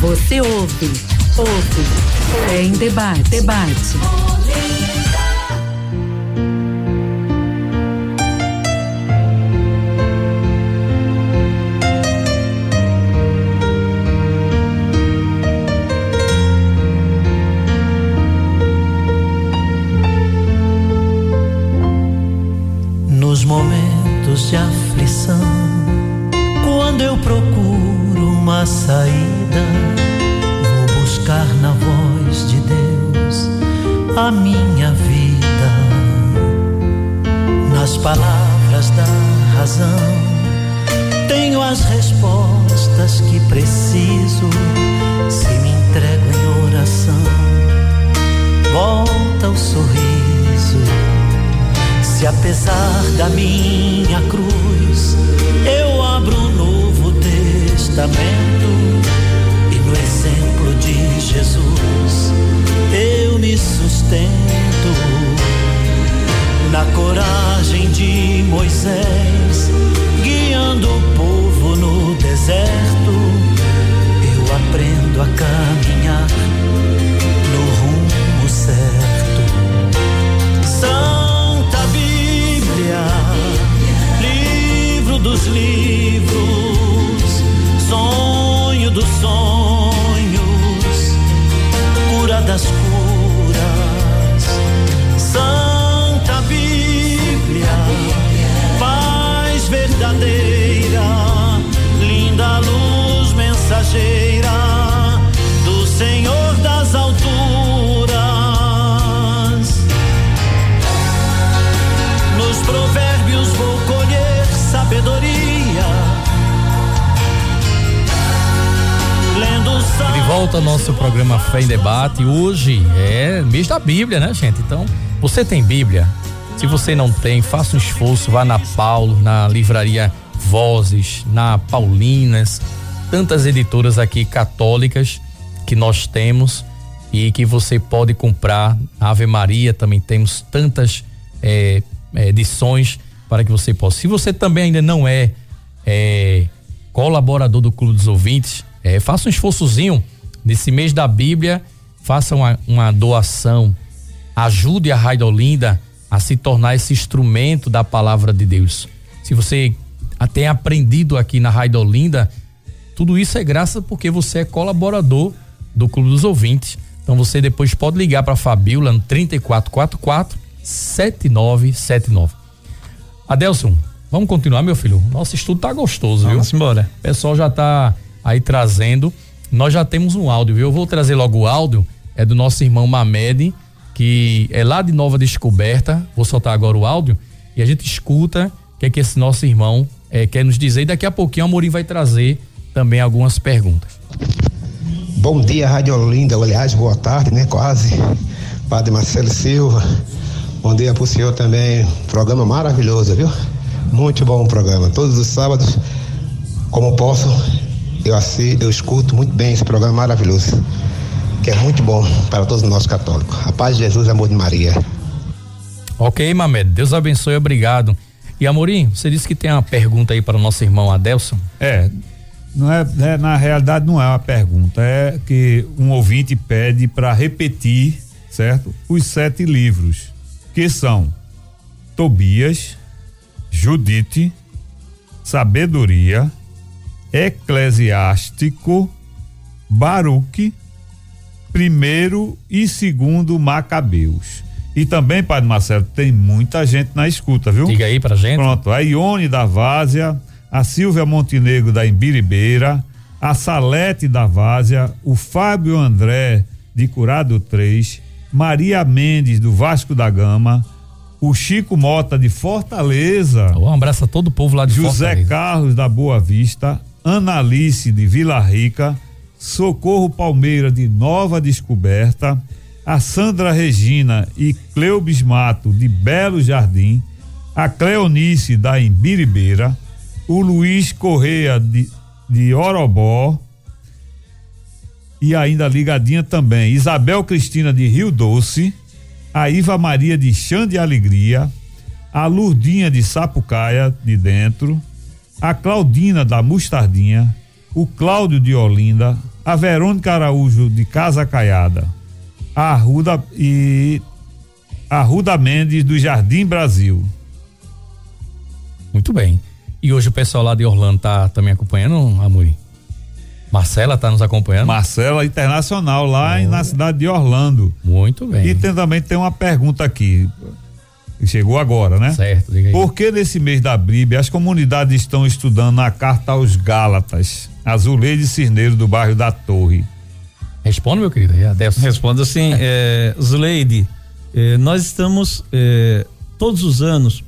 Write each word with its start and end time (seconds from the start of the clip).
Você 0.00 0.40
ouve, 0.40 0.92
ouve, 1.36 2.52
é 2.52 2.62
em 2.62 2.70
debate, 2.70 3.30
debate. 3.30 4.37
Razão, 39.68 39.98
tenho 41.28 41.60
as 41.60 41.84
respostas 41.84 43.20
que 43.20 43.38
preciso. 43.48 44.48
Se 45.28 45.50
me 45.58 45.68
entrego 45.68 46.24
em 46.32 46.46
oração, 46.66 47.22
volta 48.72 49.50
o 49.50 49.56
sorriso. 49.56 50.78
Se 52.02 52.26
apesar 52.26 53.02
da 53.18 53.28
minha 53.28 54.22
cruz 54.22 55.18
eu 55.66 56.02
abro 56.02 56.34
um 56.34 56.56
novo 56.56 57.12
testamento 57.20 58.70
e 59.70 59.76
no 59.76 59.92
exemplo 59.92 60.74
de 60.80 61.20
Jesus 61.20 62.32
eu 62.90 63.38
me 63.38 63.54
sustento 63.56 64.28
na 66.70 66.84
coragem 66.94 67.90
de 67.90 68.44
Moisés 68.48 69.70
guiando 70.22 70.88
o 70.88 71.00
povo 71.16 71.76
no 71.76 72.14
deserto 72.16 73.48
eu 74.36 74.56
aprendo 74.56 75.22
a 75.22 75.26
caminhar 75.26 76.26
no 77.52 77.60
rumo 77.80 78.48
certo. 78.48 79.42
Santa 80.64 81.78
Bíblia, 81.92 83.04
livro 84.20 85.18
dos 85.18 85.46
livros, 85.46 86.32
sonho 87.88 88.90
dos 88.90 89.08
sonhos, 89.20 91.16
cura 92.10 92.40
das 92.42 92.64
curas. 92.64 93.07
Programa 120.98 121.38
Fé 121.38 121.60
em 121.60 121.66
Debate. 121.66 122.24
Hoje 122.24 122.84
é 122.96 123.40
mês 123.42 123.68
da 123.68 123.78
Bíblia, 123.78 124.18
né, 124.18 124.34
gente? 124.34 124.60
Então, 124.60 124.84
você 125.20 125.44
tem 125.44 125.62
Bíblia? 125.62 126.08
Se 126.56 126.66
você 126.66 126.94
não 126.94 127.10
tem, 127.12 127.40
faça 127.40 127.76
um 127.76 127.78
esforço, 127.78 128.32
vá 128.32 128.44
na 128.44 128.58
Paulo, 128.58 129.18
na 129.22 129.46
livraria 129.46 130.12
Vozes, 130.34 131.24
na 131.32 131.56
Paulinas, 131.56 132.60
tantas 133.12 133.46
editoras 133.46 133.96
aqui 133.96 134.24
católicas 134.24 135.20
que 135.64 135.76
nós 135.76 136.08
temos 136.08 136.64
e 137.12 137.30
que 137.30 137.44
você 137.44 137.78
pode 137.78 138.12
comprar. 138.12 138.76
Ave 139.00 139.24
Maria 139.24 139.72
também 139.72 140.00
temos 140.00 140.44
tantas 140.50 141.04
eh, 141.40 141.80
edições 142.12 142.98
para 143.28 143.44
que 143.44 143.52
você 143.52 143.72
possa. 143.72 144.00
Se 144.00 144.08
você 144.08 144.32
também 144.32 144.64
ainda 144.64 144.82
não 144.82 145.06
é, 145.06 145.30
eh, 145.86 146.46
colaborador 146.92 147.60
do 147.60 147.70
Clube 147.70 147.94
dos 147.94 148.08
Ouvintes, 148.08 148.64
eh, 148.82 148.98
faça 148.98 149.28
um 149.28 149.30
esforçozinho 149.30 150.02
nesse 150.48 150.70
mês 150.70 150.94
da 150.94 151.06
Bíblia, 151.06 151.62
faça 152.02 152.34
uma, 152.34 152.58
uma 152.66 152.90
doação, 152.90 153.76
ajude 154.34 154.90
a 154.90 154.96
Rádio 154.96 155.26
Olinda 155.26 155.78
a 156.10 156.18
se 156.18 156.38
tornar 156.38 156.74
esse 156.74 156.90
instrumento 156.90 157.68
da 157.68 157.84
palavra 157.84 158.32
de 158.32 158.46
Deus. 158.46 158.88
Se 159.22 159.34
você 159.34 159.74
tem 160.32 160.48
aprendido 160.48 161.18
aqui 161.18 161.38
na 161.38 161.50
Rádio 161.50 161.80
Olinda, 161.80 162.30
tudo 162.96 163.18
isso 163.18 163.36
é 163.36 163.44
graças 163.44 163.84
porque 163.84 164.10
você 164.10 164.38
é 164.38 164.44
colaborador 164.46 165.34
do 165.74 165.86
Clube 165.86 166.08
dos 166.08 166.24
Ouvintes. 166.24 166.78
Então 167.02 167.14
você 167.14 167.42
depois 167.42 167.74
pode 167.74 167.98
ligar 167.98 168.22
para 168.22 168.32
a 168.32 168.36
Fabiola 168.36 168.90
no 168.90 169.00
3444 169.00 170.38
7979. 170.62 172.34
Adelson, 173.28 173.76
vamos 174.10 174.26
continuar, 174.26 174.62
meu 174.62 174.74
filho? 174.74 175.04
Nosso 175.12 175.34
estudo 175.34 175.60
tá 175.60 175.74
gostoso, 175.74 176.22
viu? 176.22 176.36
Vamos 176.36 176.54
embora. 176.54 176.88
O 177.00 177.02
pessoal 177.02 177.36
já 177.36 177.50
tá 177.50 177.94
aí 178.24 178.40
trazendo. 178.40 179.12
Nós 179.50 179.72
já 179.72 179.84
temos 179.84 180.14
um 180.14 180.30
áudio, 180.30 180.54
viu? 180.54 180.66
Eu 180.68 180.72
vou 180.72 180.86
trazer 180.86 181.14
logo 181.14 181.38
o 181.38 181.46
áudio. 181.46 181.86
É 182.14 182.24
do 182.24 182.34
nosso 182.34 182.64
irmão 182.64 182.86
Mamed, 182.86 183.54
que 183.94 184.48
é 184.52 184.64
lá 184.64 184.82
de 184.82 184.92
Nova 184.92 185.16
Descoberta. 185.16 186.04
Vou 186.16 186.24
soltar 186.24 186.52
agora 186.52 186.76
o 186.76 186.84
áudio 186.84 187.16
e 187.56 187.62
a 187.62 187.66
gente 187.66 187.86
escuta 187.86 188.52
o 188.76 188.78
que 188.80 188.86
é 188.86 188.90
que 188.90 189.00
esse 189.00 189.18
nosso 189.18 189.46
irmão 189.46 189.86
eh, 190.10 190.26
quer 190.26 190.44
nos 190.44 190.58
dizer. 190.58 190.82
E 190.82 190.84
daqui 190.84 191.06
a 191.06 191.10
pouquinho 191.10 191.46
o 191.46 191.48
Amorim 191.48 191.70
vai 191.70 191.84
trazer 191.84 192.40
também 192.74 193.00
algumas 193.00 193.38
perguntas. 193.38 193.98
Bom 195.18 195.40
dia, 195.40 195.68
Rádio 195.68 195.94
Olinda. 195.94 196.36
Aliás, 196.36 196.74
boa 196.74 196.94
tarde, 196.94 197.32
né? 197.32 197.46
Quase. 197.46 197.94
Padre 198.68 198.90
Marcelo 198.90 199.28
Silva. 199.28 199.82
Bom 200.62 200.76
dia 200.76 200.92
pro 200.92 201.06
senhor 201.06 201.32
também. 201.32 201.86
Programa 202.08 202.44
maravilhoso, 202.44 203.14
viu? 203.14 203.28
Muito 203.92 204.24
bom 204.24 204.44
o 204.44 204.48
programa. 204.48 204.90
Todos 204.90 205.16
os 205.18 205.26
sábados, 205.26 205.78
como 206.70 206.94
posso, 206.94 207.28
eu, 208.08 208.16
assi, 208.16 208.56
eu 208.60 208.70
escuto 208.70 209.14
muito 209.14 209.32
bem 209.32 209.52
esse 209.52 209.64
programa 209.64 209.94
maravilhoso. 209.94 210.62
Que 211.42 211.50
é 211.50 211.54
muito 211.56 211.82
bom 211.82 212.04
para 212.30 212.44
todos 212.46 212.62
nós 212.62 212.86
católicos. 212.86 213.36
A 213.46 213.52
paz 213.52 213.76
de 213.76 213.84
Jesus, 213.84 214.08
amor 214.08 214.28
de 214.28 214.34
Maria. 214.34 214.74
Ok, 215.98 216.32
Mamed. 216.32 216.70
Deus 216.70 216.92
abençoe, 216.92 217.36
obrigado. 217.36 217.96
E 218.40 218.46
Amorim, 218.46 218.88
você 218.88 219.10
disse 219.10 219.26
que 219.26 219.34
tem 219.34 219.50
uma 219.50 219.62
pergunta 219.62 220.14
aí 220.14 220.22
para 220.22 220.36
o 220.36 220.40
nosso 220.40 220.62
irmão 220.62 220.90
Adelson. 220.90 221.38
É, 221.58 221.90
não 222.54 222.72
é, 222.72 222.86
é, 223.00 223.18
na 223.18 223.36
realidade 223.36 223.84
não 223.84 224.00
é 224.00 224.06
uma 224.06 224.18
pergunta, 224.18 224.80
é 224.80 225.18
que 225.26 225.66
um 225.76 225.90
ouvinte 225.90 226.36
pede 226.36 226.86
para 226.86 227.12
repetir, 227.12 227.98
certo? 228.30 228.72
Os 228.88 229.04
sete 229.06 229.44
livros, 229.44 230.12
que 230.54 230.68
são 230.68 231.12
Tobias, 231.96 232.76
Judite, 233.50 234.32
Sabedoria, 235.24 236.30
Eclesiástico, 237.12 238.90
Baruque, 239.68 240.52
primeiro 241.52 242.38
e 242.50 242.68
segundo 242.68 243.38
Macabeus. 243.38 244.44
E 244.76 244.86
também, 244.86 245.22
Padre 245.22 245.48
Marcelo, 245.48 245.84
tem 245.94 246.12
muita 246.12 246.64
gente 246.64 246.90
na 246.94 247.08
escuta, 247.08 247.50
viu? 247.50 247.66
Diga 247.66 247.86
aí 247.86 247.98
pra 247.98 248.14
gente. 248.14 248.36
Pronto, 248.36 248.70
a 248.70 248.78
Ione 248.78 249.26
da 249.26 249.44
Várzea, 249.44 250.20
a 250.52 250.62
Silvia 250.62 251.04
Montenegro 251.04 251.72
da 251.72 251.86
Embiribeira, 251.86 252.84
a 253.20 253.34
Salete 253.34 254.06
da 254.06 254.26
Várzea, 254.26 254.92
o 255.02 255.16
Fábio 255.16 255.76
André 255.76 256.44
de 256.74 256.86
Curado 256.86 257.40
3, 257.40 258.00
Maria 258.32 258.84
Mendes 258.84 259.40
do 259.40 259.52
Vasco 259.52 259.94
da 259.94 260.08
Gama, 260.08 260.64
o 261.20 261.34
Chico 261.34 261.76
Mota 261.76 262.16
de 262.16 262.28
Fortaleza. 262.28 263.52
Um 263.58 263.72
abraço 263.72 264.04
a 264.04 264.06
todo 264.06 264.28
o 264.28 264.30
povo 264.30 264.56
lá 264.56 264.64
de 264.64 264.74
José 264.74 265.06
Fortaleza. 265.06 265.28
Carlos 265.28 265.74
da 265.74 265.88
Boa 265.88 266.20
Vista, 266.20 266.80
Analice 267.08 267.90
de 267.90 268.06
Vila 268.06 268.38
Rica, 268.38 268.98
Socorro 269.38 270.10
Palmeira 270.10 270.70
de 270.70 270.88
Nova 270.88 271.40
Descoberta, 271.40 272.40
a 272.84 273.00
Sandra 273.00 273.52
Regina 273.52 274.28
e 274.36 274.54
Cleubis 274.74 275.22
Mato 275.22 275.72
de 275.72 275.88
Belo 275.88 276.40
Jardim, 276.40 277.02
a 277.54 277.68
Cleonice 277.68 278.56
da 278.56 278.80
Embiribeira, 278.80 279.76
o 280.26 280.40
Luiz 280.40 280.92
Correia 280.92 281.58
de, 281.58 281.90
de 282.28 282.54
Orobó 282.54 283.38
e 285.20 285.34
ainda 285.34 285.66
ligadinha 285.66 286.22
também 286.22 286.72
Isabel 286.72 287.24
Cristina 287.24 287.72
de 287.72 287.88
Rio 287.88 288.10
Doce, 288.10 288.72
a 289.32 289.50
Iva 289.50 289.76
Maria 289.76 290.16
de 290.16 290.32
Chã 290.32 290.66
de 290.66 290.78
Alegria, 290.78 291.50
a 292.12 292.26
Lurdinha 292.26 292.90
de 292.90 293.02
Sapucaia 293.02 293.94
de 294.04 294.16
Dentro, 294.16 294.80
a 295.40 295.54
Claudina 295.54 296.24
da 296.24 296.42
Mostardinha, 296.42 297.34
o 297.74 297.86
Cláudio 297.86 298.40
de 298.40 298.54
Olinda, 298.54 299.16
a 299.44 299.56
Verônica 299.56 300.12
Araújo 300.12 300.68
de 300.68 300.84
Casa 300.84 301.24
Caiada, 301.24 301.86
a 302.54 302.72
Arruda 302.72 303.22
e 303.32 304.02
a 304.90 305.02
Ruda 305.02 305.36
Mendes 305.38 305.84
do 305.84 305.98
Jardim 305.98 306.44
Brasil. 306.44 307.04
Muito 308.92 309.12
bem. 309.12 309.40
E 309.82 309.92
hoje 309.92 310.08
o 310.08 310.12
pessoal 310.12 310.42
lá 310.42 310.54
de 310.54 310.64
Orlando 310.64 310.98
tá 310.98 311.28
também 311.28 311.52
acompanhando, 311.52 312.20
Amuri? 312.20 312.56
Marcela 313.50 313.96
tá 313.96 314.10
nos 314.10 314.20
acompanhando? 314.20 314.66
Marcela 314.66 315.24
Internacional, 315.24 316.04
lá 316.04 316.36
oh. 316.40 316.48
na 316.48 316.64
cidade 316.64 316.98
de 316.98 317.08
Orlando. 317.08 317.72
Muito 317.82 318.26
bem. 318.26 318.46
E 318.46 318.54
tem, 318.54 318.74
também 318.74 319.00
tem 319.00 319.16
uma 319.16 319.32
pergunta 319.32 319.84
aqui. 319.84 320.28
Chegou 321.26 321.58
agora, 321.58 321.98
né? 321.98 322.12
Certo, 322.12 322.52
diga 322.52 322.68
aí. 322.68 322.72
Por 322.72 322.94
que 322.94 323.10
nesse 323.10 323.40
mês 323.40 323.60
da 323.60 323.76
Bíblia 323.76 324.20
as 324.20 324.28
comunidades 324.28 325.00
estão 325.00 325.26
estudando 325.26 325.74
na 325.74 325.90
carta 325.90 326.32
aos 326.32 326.54
Gálatas, 326.54 327.50
Azuleide 327.64 328.26
Cirneiro 328.26 328.76
do 328.76 328.86
bairro 328.86 329.14
da 329.14 329.32
Torre? 329.32 329.84
Responde, 330.64 331.00
meu 331.00 331.10
querido. 331.10 331.34
Responda 331.80 332.22
assim, 332.22 332.52
é, 332.54 333.14
Zuleide, 333.20 333.86
é, 334.34 334.56
nós 334.58 334.82
estamos 334.82 335.44
é, 335.52 336.06
todos 336.38 336.62
os 336.62 336.82
anos, 336.82 337.24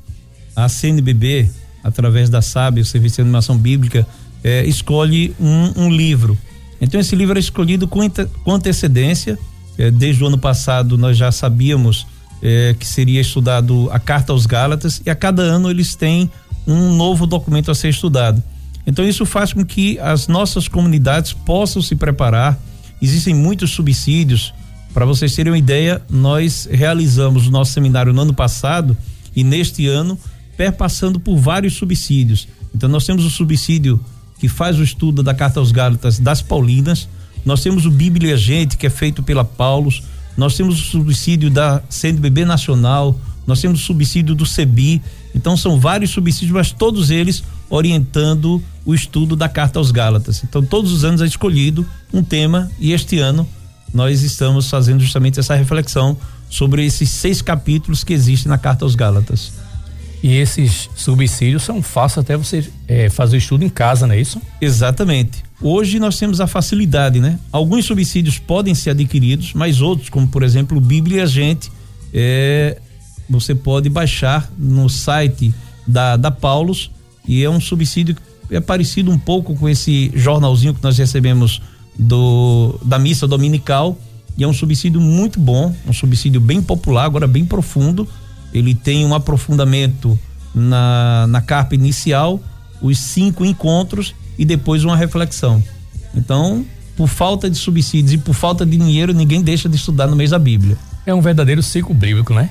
a 0.55 0.69
CNBB, 0.69 1.51
através 1.83 2.29
da 2.29 2.41
SAB, 2.43 2.79
o 2.79 2.85
Serviço 2.85 3.17
de 3.17 3.23
Animação 3.23 3.57
Bíblica, 3.57 4.07
é, 4.45 4.65
escolhe 4.65 5.35
um, 5.41 5.85
um, 5.85 5.91
livro. 5.91 6.39
Então 6.81 7.01
esse 7.01 7.17
livro 7.17 7.37
é 7.37 7.41
escolhido 7.41 7.89
com, 7.89 8.01
com 8.45 8.53
antecedência. 8.53 9.39
É, 9.79 9.91
desde 9.91 10.23
o 10.23 10.27
ano 10.27 10.39
passado 10.39 10.99
nós 10.99 11.17
já 11.17 11.33
sabíamos 11.33 12.07
é, 12.43 12.75
que 12.79 12.87
seria 12.87 13.21
estudado 13.21 13.89
a 13.93 13.99
Carta 13.99 14.33
aos 14.33 14.47
Gálatas 14.47 15.03
e 15.05 15.11
a 15.11 15.15
cada 15.15 15.43
ano 15.43 15.71
eles 15.71 15.95
têm 15.95 16.31
um 16.67 16.95
novo 16.95 17.27
documento 17.27 17.71
a 17.71 17.75
ser 17.75 17.89
estudado. 17.89 18.43
Então 18.87 19.07
isso 19.07 19.27
faz 19.27 19.53
com 19.53 19.65
que 19.65 19.99
as 19.99 20.29
nossas 20.29 20.69
comunidades 20.69 21.33
possam 21.33 21.83
se 21.83 21.95
preparar. 21.95 22.59
Existem 23.01 23.35
muitos 23.35 23.71
subsídios. 23.71 24.55
Para 24.93 25.05
vocês 25.05 25.35
terem 25.35 25.53
uma 25.53 25.59
ideia, 25.59 26.03
nós 26.11 26.69
realizamos 26.71 27.47
o 27.47 27.51
nosso 27.51 27.73
seminário 27.73 28.13
no 28.13 28.23
ano 28.23 28.35
passado 28.35 28.97
e 29.35 29.45
neste 29.45 29.87
ano 29.87 30.19
perpassando 30.57 31.21
por 31.21 31.37
vários 31.37 31.75
subsídios. 31.75 32.49
Então 32.75 32.89
nós 32.89 33.07
temos 33.07 33.25
o 33.25 33.31
subsídio 33.31 34.01
que 34.39 34.49
faz 34.49 34.79
o 34.79 34.83
estudo 34.83 35.23
da 35.23 35.35
Carta 35.35 35.61
aos 35.61 35.71
Gálatas 35.71 36.19
das 36.19 36.41
Paulinas, 36.41 37.07
nós 37.45 37.63
temos 37.63 37.87
o 37.87 37.91
Bíblia 37.91 38.37
Gente, 38.37 38.77
que 38.77 38.87
é 38.87 38.91
feito 38.91 39.23
pela 39.23 39.45
Paulos, 39.45 40.03
nós 40.41 40.57
temos 40.57 40.81
o 40.81 40.85
subsídio 40.87 41.51
da 41.51 41.83
CNBB 41.91 42.47
Nacional, 42.47 43.15
nós 43.47 43.61
temos 43.61 43.83
o 43.83 43.85
subsídio 43.85 44.35
do 44.35 44.47
CEBI, 44.47 45.03
então 45.35 45.55
são 45.55 45.79
vários 45.79 46.13
subsídios, 46.13 46.51
mas 46.53 46.73
todos 46.73 47.11
eles 47.11 47.45
orientando 47.69 48.63
o 48.83 48.95
estudo 48.95 49.37
da 49.37 49.51
Carta 49.51 49.79
aos 49.79 49.91
Gálatas. 49.91 50.43
Então 50.43 50.65
todos 50.65 50.93
os 50.93 51.05
anos 51.05 51.21
é 51.21 51.27
escolhido 51.27 51.87
um 52.11 52.23
tema 52.23 52.71
e 52.81 52.93
este 52.93 53.19
ano 53.19 53.47
nós 53.93 54.23
estamos 54.23 54.71
fazendo 54.71 55.03
justamente 55.03 55.39
essa 55.39 55.55
reflexão 55.55 56.17
sobre 56.49 56.87
esses 56.87 57.11
seis 57.11 57.43
capítulos 57.43 58.03
que 58.03 58.15
existem 58.15 58.49
na 58.49 58.57
Carta 58.57 58.87
aos 58.87 58.95
Gálatas. 58.95 59.53
E 60.23 60.37
esses 60.37 60.89
subsídios 60.97 61.65
são 61.65 61.83
fáceis 61.83 62.25
até 62.25 62.35
você 62.35 62.67
é, 62.89 63.11
fazer 63.11 63.37
o 63.37 63.39
estudo 63.39 63.63
em 63.63 63.69
casa, 63.69 64.07
não 64.07 64.15
é 64.15 64.21
isso? 64.21 64.41
Exatamente. 64.59 65.50
Hoje 65.63 65.99
nós 65.99 66.19
temos 66.19 66.41
a 66.41 66.47
facilidade, 66.47 67.21
né? 67.21 67.39
Alguns 67.53 67.85
subsídios 67.85 68.39
podem 68.39 68.75
ser 68.75 68.91
adquiridos, 68.91 69.53
mas 69.53 69.83
outros, 69.83 70.09
como 70.09 70.27
por 70.27 70.43
exemplo 70.43 70.79
o 70.79 70.81
Bíblia 70.81 71.27
Gente, 71.27 71.71
é, 72.15 72.81
você 73.29 73.55
pode 73.55 73.89
baixar 73.91 74.51
no 74.59 74.89
site 74.89 75.55
da, 75.87 76.17
da 76.17 76.31
Paulus 76.31 76.91
e 77.29 77.45
é 77.45 77.51
um 77.51 77.61
subsídio 77.61 78.17
que 78.17 78.57
é 78.57 78.61
parecido 78.61 79.11
um 79.11 79.19
pouco 79.19 79.55
com 79.55 79.69
esse 79.69 80.11
jornalzinho 80.15 80.75
que 80.75 80.83
nós 80.83 80.97
recebemos 80.97 81.61
do 81.99 82.79
da 82.83 82.99
missa 82.99 83.27
dominical 83.27 83.99
e 84.39 84.45
é 84.45 84.49
um 84.49 84.53
subsídio 84.55 85.01
muito 85.01 85.39
bom, 85.39 85.75
um 85.87 85.93
subsídio 85.93 86.41
bem 86.41 86.63
popular, 86.63 87.05
agora 87.05 87.27
bem 87.27 87.45
profundo 87.45 88.09
ele 88.53 88.75
tem 88.75 89.05
um 89.05 89.15
aprofundamento 89.15 90.19
na, 90.55 91.27
na 91.29 91.41
carpa 91.41 91.75
inicial, 91.75 92.41
os 92.81 92.99
cinco 92.99 93.45
encontros 93.45 94.15
e 94.41 94.45
depois 94.47 94.83
uma 94.85 94.97
reflexão. 94.97 95.63
Então, 96.15 96.65
por 96.97 97.09
falta 97.09 97.51
de 97.51 97.59
subsídios 97.59 98.15
e 98.15 98.19
por 98.19 98.35
falta 98.35 98.65
de 98.65 98.75
dinheiro, 98.75 99.13
ninguém 99.13 99.43
deixa 99.43 99.69
de 99.69 99.77
estudar 99.77 100.07
no 100.07 100.17
mês 100.17 100.31
da 100.31 100.39
Bíblia. 100.39 100.79
É 101.05 101.13
um 101.13 101.21
verdadeiro 101.21 101.63
ciclo 101.63 101.95
bíblico, 101.95 102.33
né? 102.33 102.49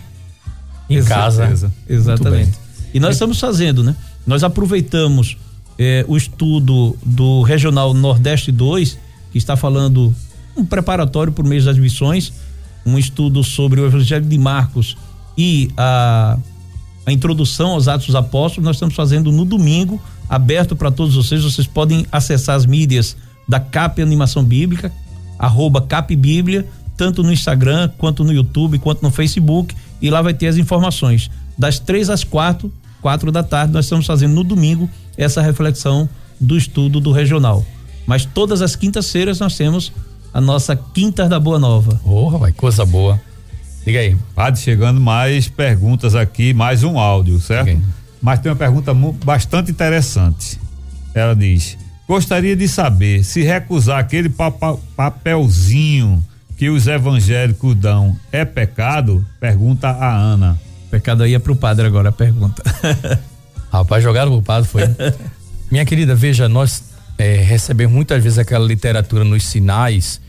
Em 0.87 1.03
casa. 1.03 1.73
Exatamente. 1.89 2.51
E 2.93 2.99
nós 2.99 3.15
estamos 3.15 3.39
fazendo, 3.39 3.83
né? 3.83 3.95
Nós 4.25 4.43
aproveitamos 4.43 5.35
eh, 5.79 6.05
o 6.07 6.15
estudo 6.15 6.95
do 7.03 7.41
Regional 7.41 7.91
Nordeste 7.95 8.51
2, 8.51 8.99
que 9.31 9.39
está 9.39 9.57
falando 9.57 10.13
um 10.55 10.63
preparatório 10.63 11.33
por 11.33 11.43
mês 11.43 11.65
das 11.65 11.77
missões, 11.79 12.31
um 12.85 12.99
estudo 12.99 13.43
sobre 13.43 13.81
o 13.81 13.85
Evangelho 13.87 14.25
de 14.25 14.37
Marcos 14.37 14.95
e 15.35 15.71
a, 15.75 16.37
a 17.03 17.11
introdução 17.11 17.71
aos 17.71 17.87
Atos 17.87 18.05
dos 18.07 18.15
Apóstolos 18.15 18.63
nós 18.63 18.75
estamos 18.75 18.93
fazendo 18.93 19.31
no 19.31 19.43
domingo, 19.43 19.99
aberto 20.29 20.75
para 20.75 20.91
todos 20.91 21.15
vocês. 21.15 21.43
Vocês 21.43 21.67
podem 21.67 22.05
acessar 22.11 22.55
as 22.55 22.65
mídias 22.65 23.17
da 23.47 23.59
CAP 23.59 24.01
Animação 24.01 24.43
Bíblica, 24.43 24.91
arroba 25.37 25.81
CAP 25.81 26.15
Bíblia, 26.15 26.67
tanto 26.95 27.23
no 27.23 27.31
Instagram, 27.33 27.89
quanto 27.97 28.23
no 28.23 28.31
YouTube, 28.31 28.77
quanto 28.77 29.01
no 29.01 29.09
Facebook, 29.09 29.75
e 30.01 30.09
lá 30.09 30.21
vai 30.21 30.33
ter 30.33 30.47
as 30.47 30.57
informações. 30.57 31.31
Das 31.57 31.79
três 31.79 32.09
às 32.09 32.23
quatro, 32.23 32.71
quatro 33.01 33.31
da 33.31 33.41
tarde, 33.41 33.73
nós 33.73 33.85
estamos 33.85 34.05
fazendo 34.05 34.35
no 34.35 34.43
domingo 34.43 34.89
essa 35.17 35.41
reflexão 35.41 36.07
do 36.39 36.57
estudo 36.57 36.99
do 36.99 37.11
regional. 37.11 37.65
Mas 38.05 38.25
todas 38.25 38.61
as 38.61 38.75
quintas-feiras 38.75 39.39
nós 39.39 39.55
temos 39.57 39.91
a 40.33 40.39
nossa 40.39 40.75
Quinta 40.75 41.27
da 41.27 41.39
Boa 41.39 41.57
Nova. 41.57 41.95
Porra, 42.03 42.37
vai, 42.37 42.51
coisa 42.51 42.85
boa. 42.85 43.19
Diga 43.85 43.99
aí. 43.99 44.15
Padre, 44.35 44.59
chegando 44.59 44.99
mais 44.99 45.47
perguntas 45.47 46.15
aqui, 46.15 46.53
mais 46.53 46.83
um 46.83 46.99
áudio, 46.99 47.39
certo? 47.39 47.81
Mas 48.21 48.39
tem 48.39 48.51
uma 48.51 48.57
pergunta 48.57 48.93
bastante 49.23 49.71
interessante. 49.71 50.59
Ela 51.13 51.35
diz: 51.35 51.77
Gostaria 52.07 52.55
de 52.55 52.67
saber 52.67 53.23
se 53.23 53.43
recusar 53.43 53.99
aquele 53.99 54.29
papelzinho 54.95 56.23
que 56.57 56.69
os 56.69 56.87
evangélicos 56.87 57.75
dão 57.75 58.17
é 58.31 58.43
pecado? 58.43 59.25
Pergunta 59.39 59.89
a 59.89 60.13
Ana. 60.13 60.59
Pecado 60.91 61.23
aí 61.23 61.35
é 61.35 61.39
pro 61.39 61.55
padre 61.55 61.85
agora 61.85 62.09
a 62.09 62.11
pergunta. 62.11 62.63
Rapaz, 63.71 64.03
jogaram 64.03 64.31
pro 64.31 64.41
padre, 64.41 64.67
foi. 64.67 64.81
Minha 65.71 65.85
querida, 65.85 66.15
veja, 66.15 66.49
nós 66.49 66.83
é, 67.17 67.35
recebemos 67.35 67.93
muitas 67.93 68.23
vezes 68.23 68.39
aquela 68.39 68.65
literatura 68.65 69.23
nos 69.23 69.45
sinais 69.45 70.19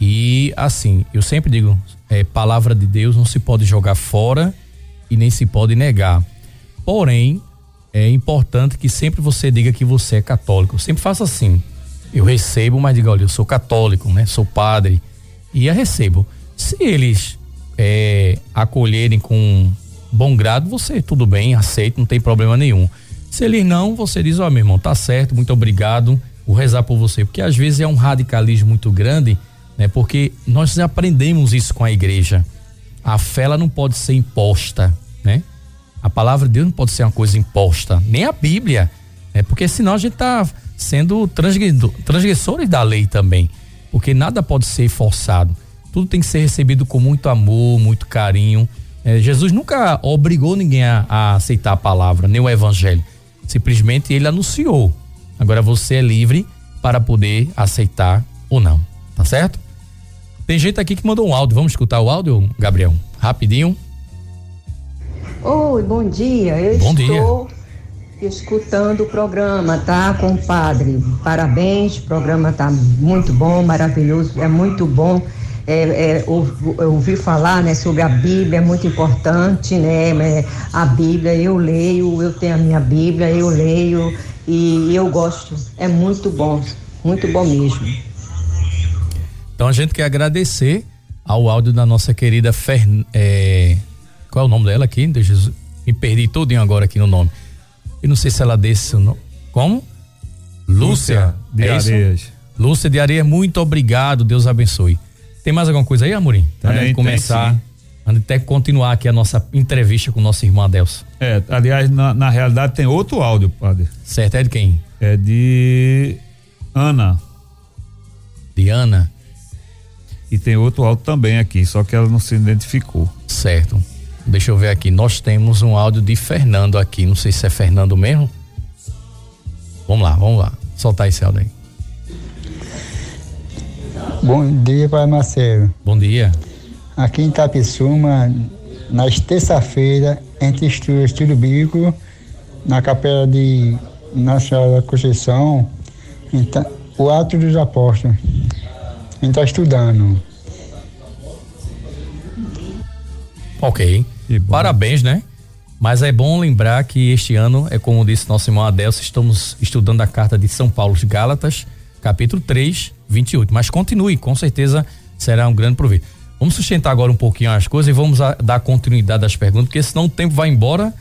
e 0.00 0.52
assim, 0.56 1.04
eu 1.12 1.22
sempre 1.22 1.50
digo, 1.50 1.78
é, 2.08 2.22
palavra 2.22 2.74
de 2.74 2.86
Deus 2.86 3.16
não 3.16 3.24
se 3.24 3.38
pode 3.38 3.64
jogar 3.64 3.94
fora 3.94 4.54
e 5.10 5.16
nem 5.16 5.30
se 5.30 5.46
pode 5.46 5.74
negar. 5.74 6.22
Porém, 6.86 7.42
é 7.92 8.08
importante 8.08 8.78
que 8.78 8.88
sempre 8.88 9.20
você 9.20 9.50
diga 9.50 9.72
que 9.72 9.84
você 9.84 10.16
é 10.16 10.22
católico. 10.22 10.78
sempre 10.78 11.02
faça 11.02 11.24
assim. 11.24 11.62
Eu 12.14 12.24
recebo, 12.24 12.80
mas 12.80 12.94
diga, 12.94 13.10
olha, 13.10 13.22
eu 13.22 13.28
sou 13.28 13.44
católico, 13.44 14.10
né? 14.10 14.24
Sou 14.24 14.46
padre. 14.46 15.02
E 15.52 15.68
a 15.68 15.72
recebo. 15.74 16.26
Se 16.56 16.76
eles 16.80 17.38
é, 17.76 18.38
acolherem 18.54 19.18
com 19.18 19.70
bom 20.10 20.34
grado, 20.34 20.70
você 20.70 21.02
tudo 21.02 21.26
bem, 21.26 21.54
aceita, 21.54 22.00
não 22.00 22.06
tem 22.06 22.20
problema 22.20 22.56
nenhum. 22.56 22.88
Se 23.30 23.44
eles 23.44 23.66
não, 23.66 23.94
você 23.94 24.22
diz, 24.22 24.38
ó, 24.38 24.46
oh, 24.46 24.50
meu 24.50 24.60
irmão, 24.60 24.78
tá 24.78 24.94
certo, 24.94 25.34
muito 25.34 25.52
obrigado, 25.52 26.18
vou 26.46 26.56
rezar 26.56 26.84
por 26.84 26.96
você. 26.96 27.24
Porque 27.24 27.42
às 27.42 27.54
vezes 27.54 27.80
é 27.80 27.86
um 27.86 27.94
radicalismo 27.94 28.68
muito 28.68 28.90
grande 28.90 29.36
né? 29.76 29.88
Porque 29.88 30.32
nós 30.46 30.78
aprendemos 30.78 31.52
isso 31.52 31.74
com 31.74 31.84
a 31.84 31.92
igreja. 31.92 32.44
A 33.04 33.18
fé 33.18 33.42
ela 33.42 33.58
não 33.58 33.68
pode 33.68 33.96
ser 33.96 34.14
imposta? 34.14 34.96
A 36.06 36.10
palavra 36.10 36.46
de 36.46 36.54
Deus 36.54 36.66
não 36.66 36.72
pode 36.72 36.92
ser 36.92 37.02
uma 37.02 37.10
coisa 37.10 37.36
imposta, 37.36 38.00
nem 38.06 38.24
a 38.24 38.30
Bíblia, 38.30 38.88
né? 39.34 39.42
Porque 39.42 39.66
senão 39.66 39.94
a 39.94 39.98
gente 39.98 40.12
está 40.12 40.48
sendo 40.76 41.26
transgressores 41.26 42.68
da 42.68 42.80
lei 42.84 43.08
também, 43.08 43.50
porque 43.90 44.14
nada 44.14 44.40
pode 44.40 44.66
ser 44.66 44.88
forçado. 44.88 45.56
Tudo 45.90 46.06
tem 46.06 46.20
que 46.20 46.26
ser 46.26 46.38
recebido 46.38 46.86
com 46.86 47.00
muito 47.00 47.28
amor, 47.28 47.80
muito 47.80 48.06
carinho. 48.06 48.68
É, 49.04 49.18
Jesus 49.18 49.50
nunca 49.50 49.98
obrigou 50.00 50.54
ninguém 50.54 50.84
a, 50.84 51.04
a 51.08 51.34
aceitar 51.34 51.72
a 51.72 51.76
palavra, 51.76 52.28
nem 52.28 52.40
o 52.40 52.48
evangelho. 52.48 53.02
Simplesmente 53.48 54.14
ele 54.14 54.28
anunciou. 54.28 54.96
Agora 55.40 55.60
você 55.60 55.96
é 55.96 56.02
livre 56.02 56.46
para 56.80 57.00
poder 57.00 57.50
aceitar 57.56 58.24
ou 58.48 58.60
não, 58.60 58.80
tá 59.16 59.24
certo? 59.24 59.58
Tem 60.46 60.56
gente 60.56 60.78
aqui 60.78 60.94
que 60.94 61.04
mandou 61.04 61.28
um 61.28 61.34
áudio. 61.34 61.56
Vamos 61.56 61.72
escutar 61.72 62.00
o 62.00 62.08
áudio, 62.08 62.48
Gabriel? 62.60 62.94
Rapidinho. 63.18 63.76
Oi, 65.48 65.80
bom 65.84 66.08
dia. 66.08 66.58
Eu 66.58 66.76
bom 66.76 66.92
estou 66.92 67.48
dia. 68.18 68.28
escutando 68.28 69.04
o 69.04 69.06
programa, 69.06 69.78
tá, 69.78 70.12
compadre? 70.14 71.00
Parabéns, 71.22 71.98
o 71.98 72.02
programa 72.02 72.50
tá 72.50 72.68
muito 72.68 73.32
bom, 73.32 73.62
maravilhoso, 73.62 74.42
é 74.42 74.48
muito 74.48 74.84
bom. 74.84 75.22
É, 75.64 76.18
é, 76.18 76.24
ouvir 76.26 77.16
falar 77.16 77.62
né, 77.62 77.76
sobre 77.76 78.02
a 78.02 78.08
Bíblia 78.08 78.58
é 78.58 78.60
muito 78.60 78.88
importante, 78.88 79.76
né? 79.76 80.10
É, 80.10 80.44
a 80.72 80.84
Bíblia 80.84 81.36
eu 81.36 81.56
leio, 81.56 82.20
eu 82.20 82.32
tenho 82.32 82.54
a 82.54 82.58
minha 82.58 82.80
Bíblia, 82.80 83.30
eu 83.30 83.48
leio 83.48 84.12
e 84.48 84.92
eu 84.96 85.08
gosto. 85.10 85.54
É 85.78 85.86
muito 85.86 86.28
bom 86.28 86.60
Muito 87.04 87.28
bom 87.28 87.44
mesmo. 87.44 87.86
Então 89.54 89.68
a 89.68 89.72
gente 89.72 89.94
quer 89.94 90.04
agradecer 90.04 90.84
ao 91.26 91.48
áudio 91.48 91.72
da 91.72 91.84
nossa 91.84 92.14
querida 92.14 92.52
Fern, 92.52 93.04
é, 93.12 93.65
qual 94.36 94.44
é 94.44 94.46
o 94.48 94.50
nome 94.50 94.66
dela 94.66 94.84
aqui? 94.84 95.06
Deixa, 95.06 95.32
me 95.86 95.94
perdi 95.94 96.28
todinho 96.28 96.60
agora 96.60 96.84
aqui 96.84 96.98
no 96.98 97.06
nome. 97.06 97.30
E 98.02 98.06
não 98.06 98.14
sei 98.14 98.30
se 98.30 98.42
ela 98.42 98.54
desse 98.54 98.94
o 98.94 99.00
nome. 99.00 99.18
Como? 99.50 99.82
Lúcia, 100.68 100.78
Lúcia 100.78 101.34
de 101.54 101.64
é 101.64 101.70
Areias. 101.70 102.32
Lúcia 102.58 102.90
de 102.90 103.00
Areias, 103.00 103.26
muito 103.26 103.58
obrigado, 103.62 104.24
Deus 104.24 104.46
abençoe. 104.46 104.98
Tem 105.42 105.54
mais 105.54 105.68
alguma 105.68 105.86
coisa 105.86 106.04
aí, 106.04 106.12
Amorim? 106.12 106.46
Antes 106.62 106.88
de 106.88 106.92
começar, 106.92 107.56
antes 108.06 108.20
de 108.24 108.38
continuar 108.40 108.92
aqui 108.92 109.08
a 109.08 109.12
nossa 109.12 109.42
entrevista 109.54 110.12
com 110.12 110.20
o 110.20 110.22
nosso 110.22 110.44
irmão 110.44 110.64
Adelso. 110.64 111.06
É, 111.18 111.42
aliás, 111.48 111.88
na, 111.88 112.12
na 112.12 112.28
realidade 112.28 112.74
tem 112.74 112.84
outro 112.84 113.22
áudio, 113.22 113.48
padre. 113.48 113.88
Certo, 114.04 114.34
é 114.34 114.42
de 114.42 114.50
quem? 114.50 114.78
É 115.00 115.16
de 115.16 116.18
Ana. 116.74 117.18
De 118.54 118.68
Ana? 118.68 119.10
E 120.30 120.36
tem 120.36 120.58
outro 120.58 120.84
áudio 120.84 121.06
também 121.06 121.38
aqui, 121.38 121.64
só 121.64 121.82
que 121.82 121.96
ela 121.96 122.06
não 122.06 122.18
se 122.18 122.34
identificou. 122.34 123.10
Certo. 123.26 123.82
Deixa 124.26 124.50
eu 124.50 124.56
ver 124.56 124.70
aqui. 124.70 124.90
Nós 124.90 125.20
temos 125.20 125.62
um 125.62 125.76
áudio 125.76 126.02
de 126.02 126.16
Fernando 126.16 126.78
aqui. 126.78 127.06
Não 127.06 127.14
sei 127.14 127.30
se 127.30 127.46
é 127.46 127.50
Fernando 127.50 127.96
mesmo. 127.96 128.28
Vamos 129.86 130.02
lá, 130.02 130.16
vamos 130.16 130.38
lá. 130.40 130.52
Soltar 130.76 131.08
esse 131.08 131.24
áudio 131.24 131.42
aí. 131.42 131.50
Bom 134.22 134.62
dia, 134.64 134.88
Pai 134.88 135.06
Marcelo. 135.06 135.72
Bom 135.84 135.96
dia. 135.96 136.32
Aqui 136.96 137.22
em 137.22 137.30
Tapissuma, 137.30 138.34
nas 138.90 139.20
terça-feira, 139.20 140.20
entre 140.40 140.66
estudo, 140.66 141.04
estudo 141.04 141.36
bíblico, 141.36 141.94
na 142.64 142.82
capela 142.82 143.26
de 143.26 143.76
Nossa 144.12 144.48
Senhora 144.48 144.80
da 144.80 144.82
Conceição, 144.82 145.70
então, 146.32 146.66
o 146.98 147.08
Ato 147.10 147.38
dos 147.38 147.54
Apóstolos. 147.54 148.16
A 149.22 149.24
gente 149.24 149.30
está 149.30 149.44
estudando. 149.44 150.20
Ok. 153.60 154.04
Parabéns, 154.48 155.02
né? 155.02 155.22
Mas 155.78 156.02
é 156.02 156.10
bom 156.10 156.40
lembrar 156.40 156.82
que 156.84 157.10
este 157.10 157.34
ano, 157.34 157.66
é 157.70 157.78
como 157.78 158.04
disse 158.04 158.28
nosso 158.28 158.48
irmão 158.48 158.64
Adelso, 158.64 159.02
estamos 159.02 159.56
estudando 159.60 160.00
a 160.00 160.06
carta 160.06 160.38
de 160.38 160.48
São 160.48 160.70
Paulo 160.70 160.94
de 160.94 161.04
Gálatas, 161.04 161.66
capítulo 162.00 162.40
3, 162.40 162.92
28. 163.08 163.52
Mas 163.52 163.68
continue, 163.68 164.16
com 164.16 164.34
certeza 164.34 164.86
será 165.18 165.46
um 165.48 165.54
grande 165.54 165.76
proveito. 165.76 166.06
Vamos 166.38 166.54
sustentar 166.54 166.90
agora 166.90 167.12
um 167.12 167.16
pouquinho 167.16 167.50
as 167.50 167.66
coisas 167.66 167.88
e 167.88 167.92
vamos 167.92 168.18
dar 168.42 168.60
continuidade 168.60 169.24
às 169.24 169.36
perguntas, 169.36 169.68
porque 169.68 169.82
senão 169.82 170.06
o 170.06 170.08
tempo 170.08 170.34
vai 170.34 170.48
embora 170.48 170.92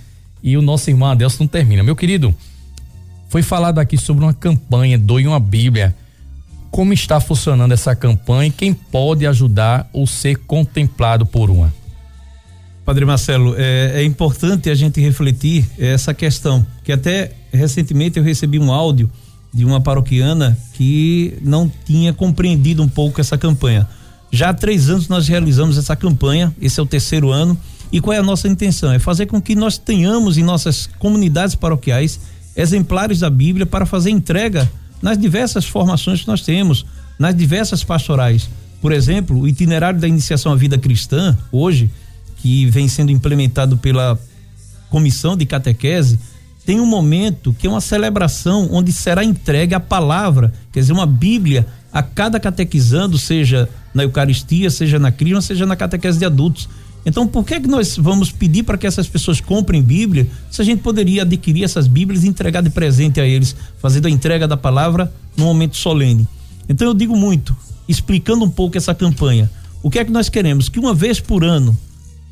e 0.43 0.57
o 0.57 0.61
nosso 0.61 0.89
irmão 0.89 1.09
Adelso 1.09 1.37
não 1.39 1.47
termina. 1.47 1.83
Meu 1.83 1.95
querido, 1.95 2.33
foi 3.29 3.41
falado 3.41 3.79
aqui 3.79 3.97
sobre 3.97 4.23
uma 4.23 4.33
campanha 4.33 4.97
Doe 4.97 5.27
uma 5.27 5.39
Bíblia. 5.39 5.95
Como 6.69 6.93
está 6.93 7.19
funcionando 7.19 7.71
essa 7.71 7.95
campanha 7.95 8.47
e 8.47 8.51
quem 8.51 8.73
pode 8.73 9.25
ajudar 9.25 9.89
ou 9.93 10.05
ser 10.05 10.35
contemplado 10.39 11.25
por 11.25 11.49
uma? 11.49 11.73
Padre 12.85 13.03
Marcelo, 13.03 13.55
é, 13.57 13.93
é, 13.95 14.03
importante 14.03 14.69
a 14.69 14.75
gente 14.75 15.01
refletir 15.01 15.67
essa 15.79 16.13
questão, 16.13 16.65
que 16.83 16.91
até 16.91 17.31
recentemente 17.51 18.19
eu 18.19 18.23
recebi 18.23 18.59
um 18.59 18.71
áudio 18.71 19.09
de 19.51 19.65
uma 19.65 19.81
paroquiana 19.81 20.55
que 20.73 21.35
não 21.41 21.71
tinha 21.83 22.13
compreendido 22.13 22.83
um 22.83 22.87
pouco 22.87 23.19
essa 23.19 23.39
campanha. 23.39 23.87
Já 24.29 24.49
há 24.49 24.53
três 24.53 24.87
anos 24.87 25.07
nós 25.07 25.27
realizamos 25.27 25.79
essa 25.79 25.95
campanha, 25.95 26.53
esse 26.61 26.79
é 26.79 26.83
o 26.83 26.85
terceiro 26.85 27.31
ano, 27.31 27.57
e 27.91 27.99
qual 27.99 28.13
é 28.13 28.19
a 28.19 28.23
nossa 28.23 28.47
intenção? 28.47 28.91
É 28.91 28.99
fazer 28.99 29.25
com 29.25 29.41
que 29.41 29.55
nós 29.55 29.79
tenhamos 29.79 30.37
em 30.37 30.43
nossas 30.43 30.87
comunidades 30.99 31.55
paroquiais 31.55 32.19
exemplares 32.55 33.19
da 33.19 33.29
Bíblia 33.31 33.65
para 33.65 33.87
fazer 33.87 34.11
entrega 34.11 34.69
nas 35.01 35.17
diversas 35.17 35.65
formações 35.65 36.21
que 36.21 36.27
nós 36.27 36.41
temos, 36.41 36.85
nas 37.17 37.35
diversas 37.35 37.83
pastorais. 37.83 38.47
Por 38.79 38.91
exemplo, 38.91 39.39
o 39.39 39.47
itinerário 39.47 39.99
da 39.99 40.07
iniciação 40.07 40.51
à 40.51 40.55
vida 40.55 40.77
cristã, 40.77 41.35
hoje, 41.51 41.89
que 42.45 42.67
vem 42.67 42.87
sendo 42.87 43.11
implementado 43.11 43.75
pela 43.75 44.19
comissão 44.91 45.35
de 45.35 45.47
catequese, 45.47 46.19
tem 46.63 46.79
um 46.79 46.85
momento 46.85 47.51
que 47.57 47.65
é 47.65 47.69
uma 47.69 47.81
celebração 47.81 48.69
onde 48.71 48.93
será 48.93 49.23
entregue 49.23 49.73
a 49.73 49.79
palavra, 49.79 50.53
quer 50.71 50.81
dizer, 50.81 50.93
uma 50.93 51.07
Bíblia 51.07 51.65
a 51.91 52.03
cada 52.03 52.39
catequizando, 52.39 53.17
seja 53.17 53.67
na 53.95 54.03
Eucaristia, 54.03 54.69
seja 54.69 54.99
na 54.99 55.11
crisma, 55.11 55.41
seja 55.41 55.65
na 55.65 55.75
catequese 55.75 56.19
de 56.19 56.25
adultos. 56.25 56.69
Então, 57.03 57.25
por 57.25 57.43
que 57.43 57.61
que 57.61 57.67
nós 57.67 57.97
vamos 57.97 58.31
pedir 58.31 58.61
para 58.61 58.77
que 58.77 58.85
essas 58.85 59.07
pessoas 59.07 59.41
comprem 59.41 59.81
Bíblia, 59.81 60.27
se 60.51 60.61
a 60.61 60.65
gente 60.65 60.83
poderia 60.83 61.23
adquirir 61.23 61.63
essas 61.63 61.87
Bíblias 61.87 62.23
e 62.23 62.27
entregar 62.27 62.61
de 62.61 62.69
presente 62.69 63.19
a 63.19 63.25
eles, 63.25 63.55
fazendo 63.81 64.05
a 64.05 64.11
entrega 64.11 64.47
da 64.47 64.55
palavra 64.55 65.11
num 65.35 65.45
momento 65.45 65.77
solene? 65.77 66.27
Então, 66.69 66.87
eu 66.87 66.93
digo 66.93 67.15
muito, 67.15 67.57
explicando 67.87 68.45
um 68.45 68.51
pouco 68.51 68.77
essa 68.77 68.93
campanha. 68.93 69.49
O 69.81 69.89
que 69.89 69.97
é 69.97 70.05
que 70.05 70.11
nós 70.11 70.29
queremos? 70.29 70.69
Que 70.69 70.77
uma 70.77 70.93
vez 70.93 71.19
por 71.19 71.43
ano 71.43 71.75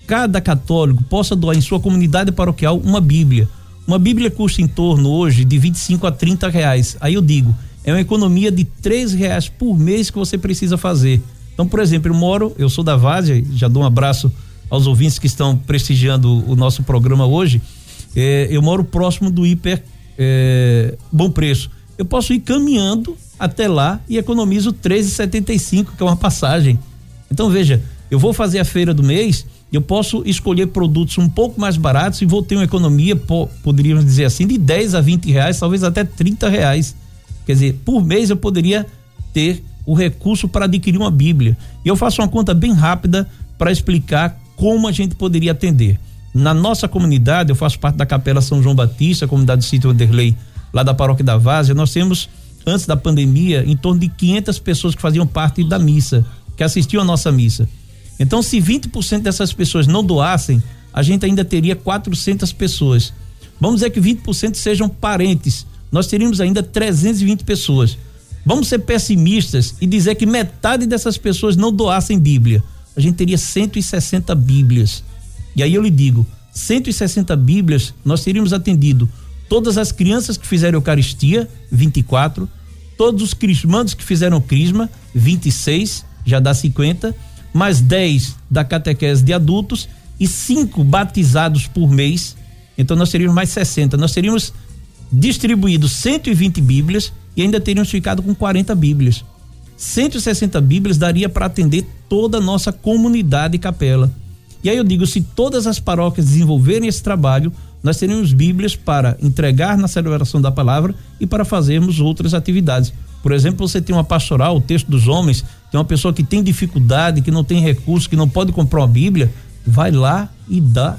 cada 0.06 0.42
católico 0.42 1.04
possa 1.04 1.36
doar 1.36 1.58
em 1.58 1.62
sua 1.62 1.80
comunidade 1.80 2.32
paroquial 2.32 2.78
uma 2.78 3.00
Bíblia. 3.00 3.48
Uma 3.88 4.00
Bíblia 4.00 4.32
custa 4.32 4.62
em 4.62 4.68
torno 4.68 5.10
hoje 5.10 5.44
de 5.44 5.58
25 5.58 6.08
a 6.08 6.12
30 6.12 6.50
reais. 6.50 6.98
Aí 7.02 7.16
eu 7.16 7.22
digo, 7.22 7.54
é 7.84 7.92
uma 7.92 8.02
economia 8.02 8.52
de 8.52 8.64
três 8.64 9.14
reais 9.14 9.50
por 9.50 9.78
mês 9.78 10.10
que 10.10 10.18
você 10.18 10.38
precisa 10.38 10.78
fazer. 10.78 11.22
Então, 11.54 11.68
por 11.68 11.80
exemplo, 11.80 12.10
eu 12.10 12.16
moro, 12.16 12.54
eu 12.58 12.70
sou 12.70 12.84
da 12.84 12.96
Várzea, 12.96 13.44
já 13.54 13.68
dou 13.68 13.84
um 13.84 13.86
abraço 13.86 14.32
aos 14.70 14.88
ouvintes 14.88 15.20
que 15.20 15.28
estão 15.28 15.58
prestigiando 15.58 16.50
o 16.50 16.56
nosso 16.56 16.82
programa 16.84 17.26
hoje. 17.26 17.62
É, 18.16 18.48
eu 18.50 18.62
moro 18.62 18.84
próximo 18.84 19.30
do 19.30 19.46
hiper 19.46 19.84
é, 20.18 20.96
bom 21.12 21.30
preço. 21.30 21.70
Eu 21.98 22.06
posso 22.06 22.34
ir 22.34 22.40
caminhando 22.40 23.16
até 23.38 23.68
lá 23.68 24.00
e 24.08 24.18
economizo 24.18 24.74
13,75, 24.74 25.96
que 25.96 26.02
é 26.02 26.06
uma 26.06 26.16
passagem. 26.16 26.80
Então 27.30 27.50
veja, 27.50 27.82
eu 28.10 28.18
vou 28.18 28.34
fazer 28.34 28.60
a 28.60 28.66
feira 28.66 28.94
do 28.94 29.04
mês, 29.04 29.46
eu 29.76 29.82
posso 29.82 30.22
escolher 30.26 30.68
produtos 30.68 31.18
um 31.18 31.28
pouco 31.28 31.60
mais 31.60 31.78
baratos 31.78 32.22
e 32.22 32.26
vou 32.26 32.44
ter 32.44 32.56
uma 32.56 32.64
economia, 32.64 33.16
poderíamos 33.16 34.06
dizer 34.06 34.26
assim, 34.26 34.46
de 34.46 34.58
10 34.58 34.94
a 34.94 35.02
20 35.02 35.32
reais, 35.32 35.60
talvez 35.60 35.84
até 35.84 36.04
30 36.04 36.48
reais. 36.48 36.96
Quer 37.46 37.54
dizer, 37.54 37.82
por 37.84 38.06
mês 38.06 38.30
eu 38.30 38.38
poderia 38.38 38.86
ter 39.34 39.64
o 39.86 39.96
recurso 39.96 40.48
para 40.48 40.66
adquirir 40.66 40.98
uma 40.98 41.12
Bíblia. 41.12 41.58
E 41.84 41.88
eu 41.88 41.96
faço 41.96 42.22
uma 42.22 42.28
conta 42.28 42.54
bem 42.54 42.72
rápida 42.72 43.28
para 43.58 43.72
explicar 43.72 44.40
como 44.56 44.88
a 44.88 44.92
gente 44.92 45.16
poderia 45.16 45.52
atender. 45.52 46.00
Na 46.34 46.54
nossa 46.54 46.88
comunidade, 46.88 47.50
eu 47.50 47.56
faço 47.56 47.80
parte 47.80 47.96
da 47.96 48.06
Capela 48.06 48.42
São 48.42 48.62
João 48.62 48.76
Batista, 48.76 49.28
comunidade 49.28 49.62
do 49.62 49.66
Sítio 49.66 49.90
Anderley, 49.90 50.38
lá 50.72 50.84
da 50.84 50.94
Paróquia 50.94 51.26
da 51.26 51.38
Várzea, 51.38 51.76
nós 51.76 51.92
temos, 51.92 52.30
antes 52.66 52.86
da 52.86 52.96
pandemia, 52.96 53.64
em 53.66 53.76
torno 53.76 54.00
de 54.00 54.10
500 54.10 54.60
pessoas 54.60 54.96
que 54.96 55.02
faziam 55.02 55.28
parte 55.28 55.64
da 55.68 55.78
missa, 55.78 56.26
que 56.56 56.64
assistiam 56.64 57.02
a 57.02 57.06
nossa 57.06 57.32
missa. 57.32 57.68
Então, 58.20 58.42
se 58.42 58.60
20% 58.60 59.22
dessas 59.22 59.54
pessoas 59.54 59.88
não 59.88 60.04
doassem, 60.04 60.62
a 60.94 61.02
gente 61.02 61.26
ainda 61.26 61.44
teria 61.44 61.76
400 61.76 62.54
pessoas. 62.54 63.14
Vamos 63.60 63.78
dizer 63.78 63.90
que 63.90 64.00
20% 64.00 64.56
sejam 64.56 64.88
parentes, 64.88 65.66
nós 65.92 66.08
teríamos 66.08 66.40
ainda 66.40 66.62
320 66.62 67.44
pessoas. 67.44 67.98
Vamos 68.46 68.68
ser 68.68 68.80
pessimistas 68.80 69.76
e 69.80 69.88
dizer 69.88 70.16
que 70.16 70.26
metade 70.26 70.86
dessas 70.86 71.18
pessoas 71.18 71.56
não 71.56 71.72
doassem 71.72 72.20
Bíblia. 72.20 72.64
A 72.96 73.00
gente 73.00 73.16
teria 73.16 73.38
160 73.38 74.36
Bíblias. 74.36 75.04
E 75.56 75.64
aí 75.64 75.74
eu 75.74 75.82
lhe 75.82 75.90
digo, 75.90 76.26
160 76.54 77.36
Bíblias, 77.36 77.94
nós 78.04 78.24
teríamos 78.24 78.54
atendido 78.54 79.10
todas 79.48 79.78
as 79.78 79.92
crianças 79.92 80.36
que 80.36 80.46
fizeram 80.46 80.78
Eucaristia, 80.78 81.50
24, 81.72 82.50
todos 82.98 83.22
os 83.22 83.34
crismandos 83.34 83.94
que 83.94 84.04
fizeram 84.04 84.42
Crisma, 84.42 84.90
26, 85.14 86.06
já 86.26 86.40
dá 86.40 86.54
50 86.54 87.16
mais 87.54 87.80
10 87.80 88.36
da 88.50 88.64
catequese 88.64 89.24
de 89.24 89.32
adultos 89.32 89.88
e 90.20 90.28
cinco 90.28 90.84
batizados 90.84 91.68
por 91.68 91.90
mês. 91.90 92.36
Então 92.78 92.98
nós 92.98 93.10
teríamos 93.10 93.36
mais 93.36 93.50
60. 93.50 93.96
Nós 93.98 94.12
teríamos 94.12 94.54
distribuído 95.12 95.88
120 95.88 96.60
Bíblias 96.62 97.14
e 97.36 97.42
ainda 97.42 97.60
teríamos 97.60 97.92
ficado 97.92 98.24
com 98.24 98.34
40 98.34 98.74
Bíblias. 98.76 99.24
160 99.78 100.60
Bíblias 100.62 100.98
daria 100.98 101.30
para 101.30 101.46
atender 101.46 101.86
toda 102.08 102.38
a 102.38 102.42
nossa 102.42 102.72
comunidade 102.72 103.56
e 103.56 103.60
capela. 103.60 104.12
E 104.64 104.70
aí 104.70 104.78
eu 104.78 104.84
digo, 104.84 105.06
se 105.06 105.22
todas 105.22 105.68
as 105.68 105.80
paróquias 105.80 106.28
desenvolverem 106.28 106.88
esse 106.88 107.04
trabalho, 107.04 107.52
nós 107.82 107.98
teríamos 107.98 108.32
Bíblias 108.32 108.76
para 108.76 109.18
entregar 109.22 109.78
na 109.78 109.90
celebração 109.90 110.42
da 110.42 110.52
palavra 110.52 110.96
e 111.20 111.28
para 111.28 111.44
fazermos 111.44 112.00
outras 112.00 112.34
atividades. 112.34 112.94
Por 113.24 113.32
exemplo, 113.32 113.66
você 113.66 113.82
tem 113.82 113.96
uma 113.96 114.04
pastoral, 114.04 114.58
o 114.58 114.62
texto 114.62 114.92
dos 114.92 115.08
homens, 115.08 115.46
tem 115.72 115.80
uma 115.80 115.86
pessoa 115.86 116.14
que 116.14 116.26
tem 116.26 116.44
dificuldade, 116.44 117.22
que 117.22 117.32
não 117.32 117.42
tem 117.42 117.62
recurso, 117.62 118.10
que 118.10 118.18
não 118.18 118.28
pode 118.28 118.52
comprar 118.52 118.82
uma 118.82 118.88
Bíblia, 118.88 119.32
vai 119.66 119.92
lá 119.92 120.30
e 120.50 120.60
dá 120.60 120.98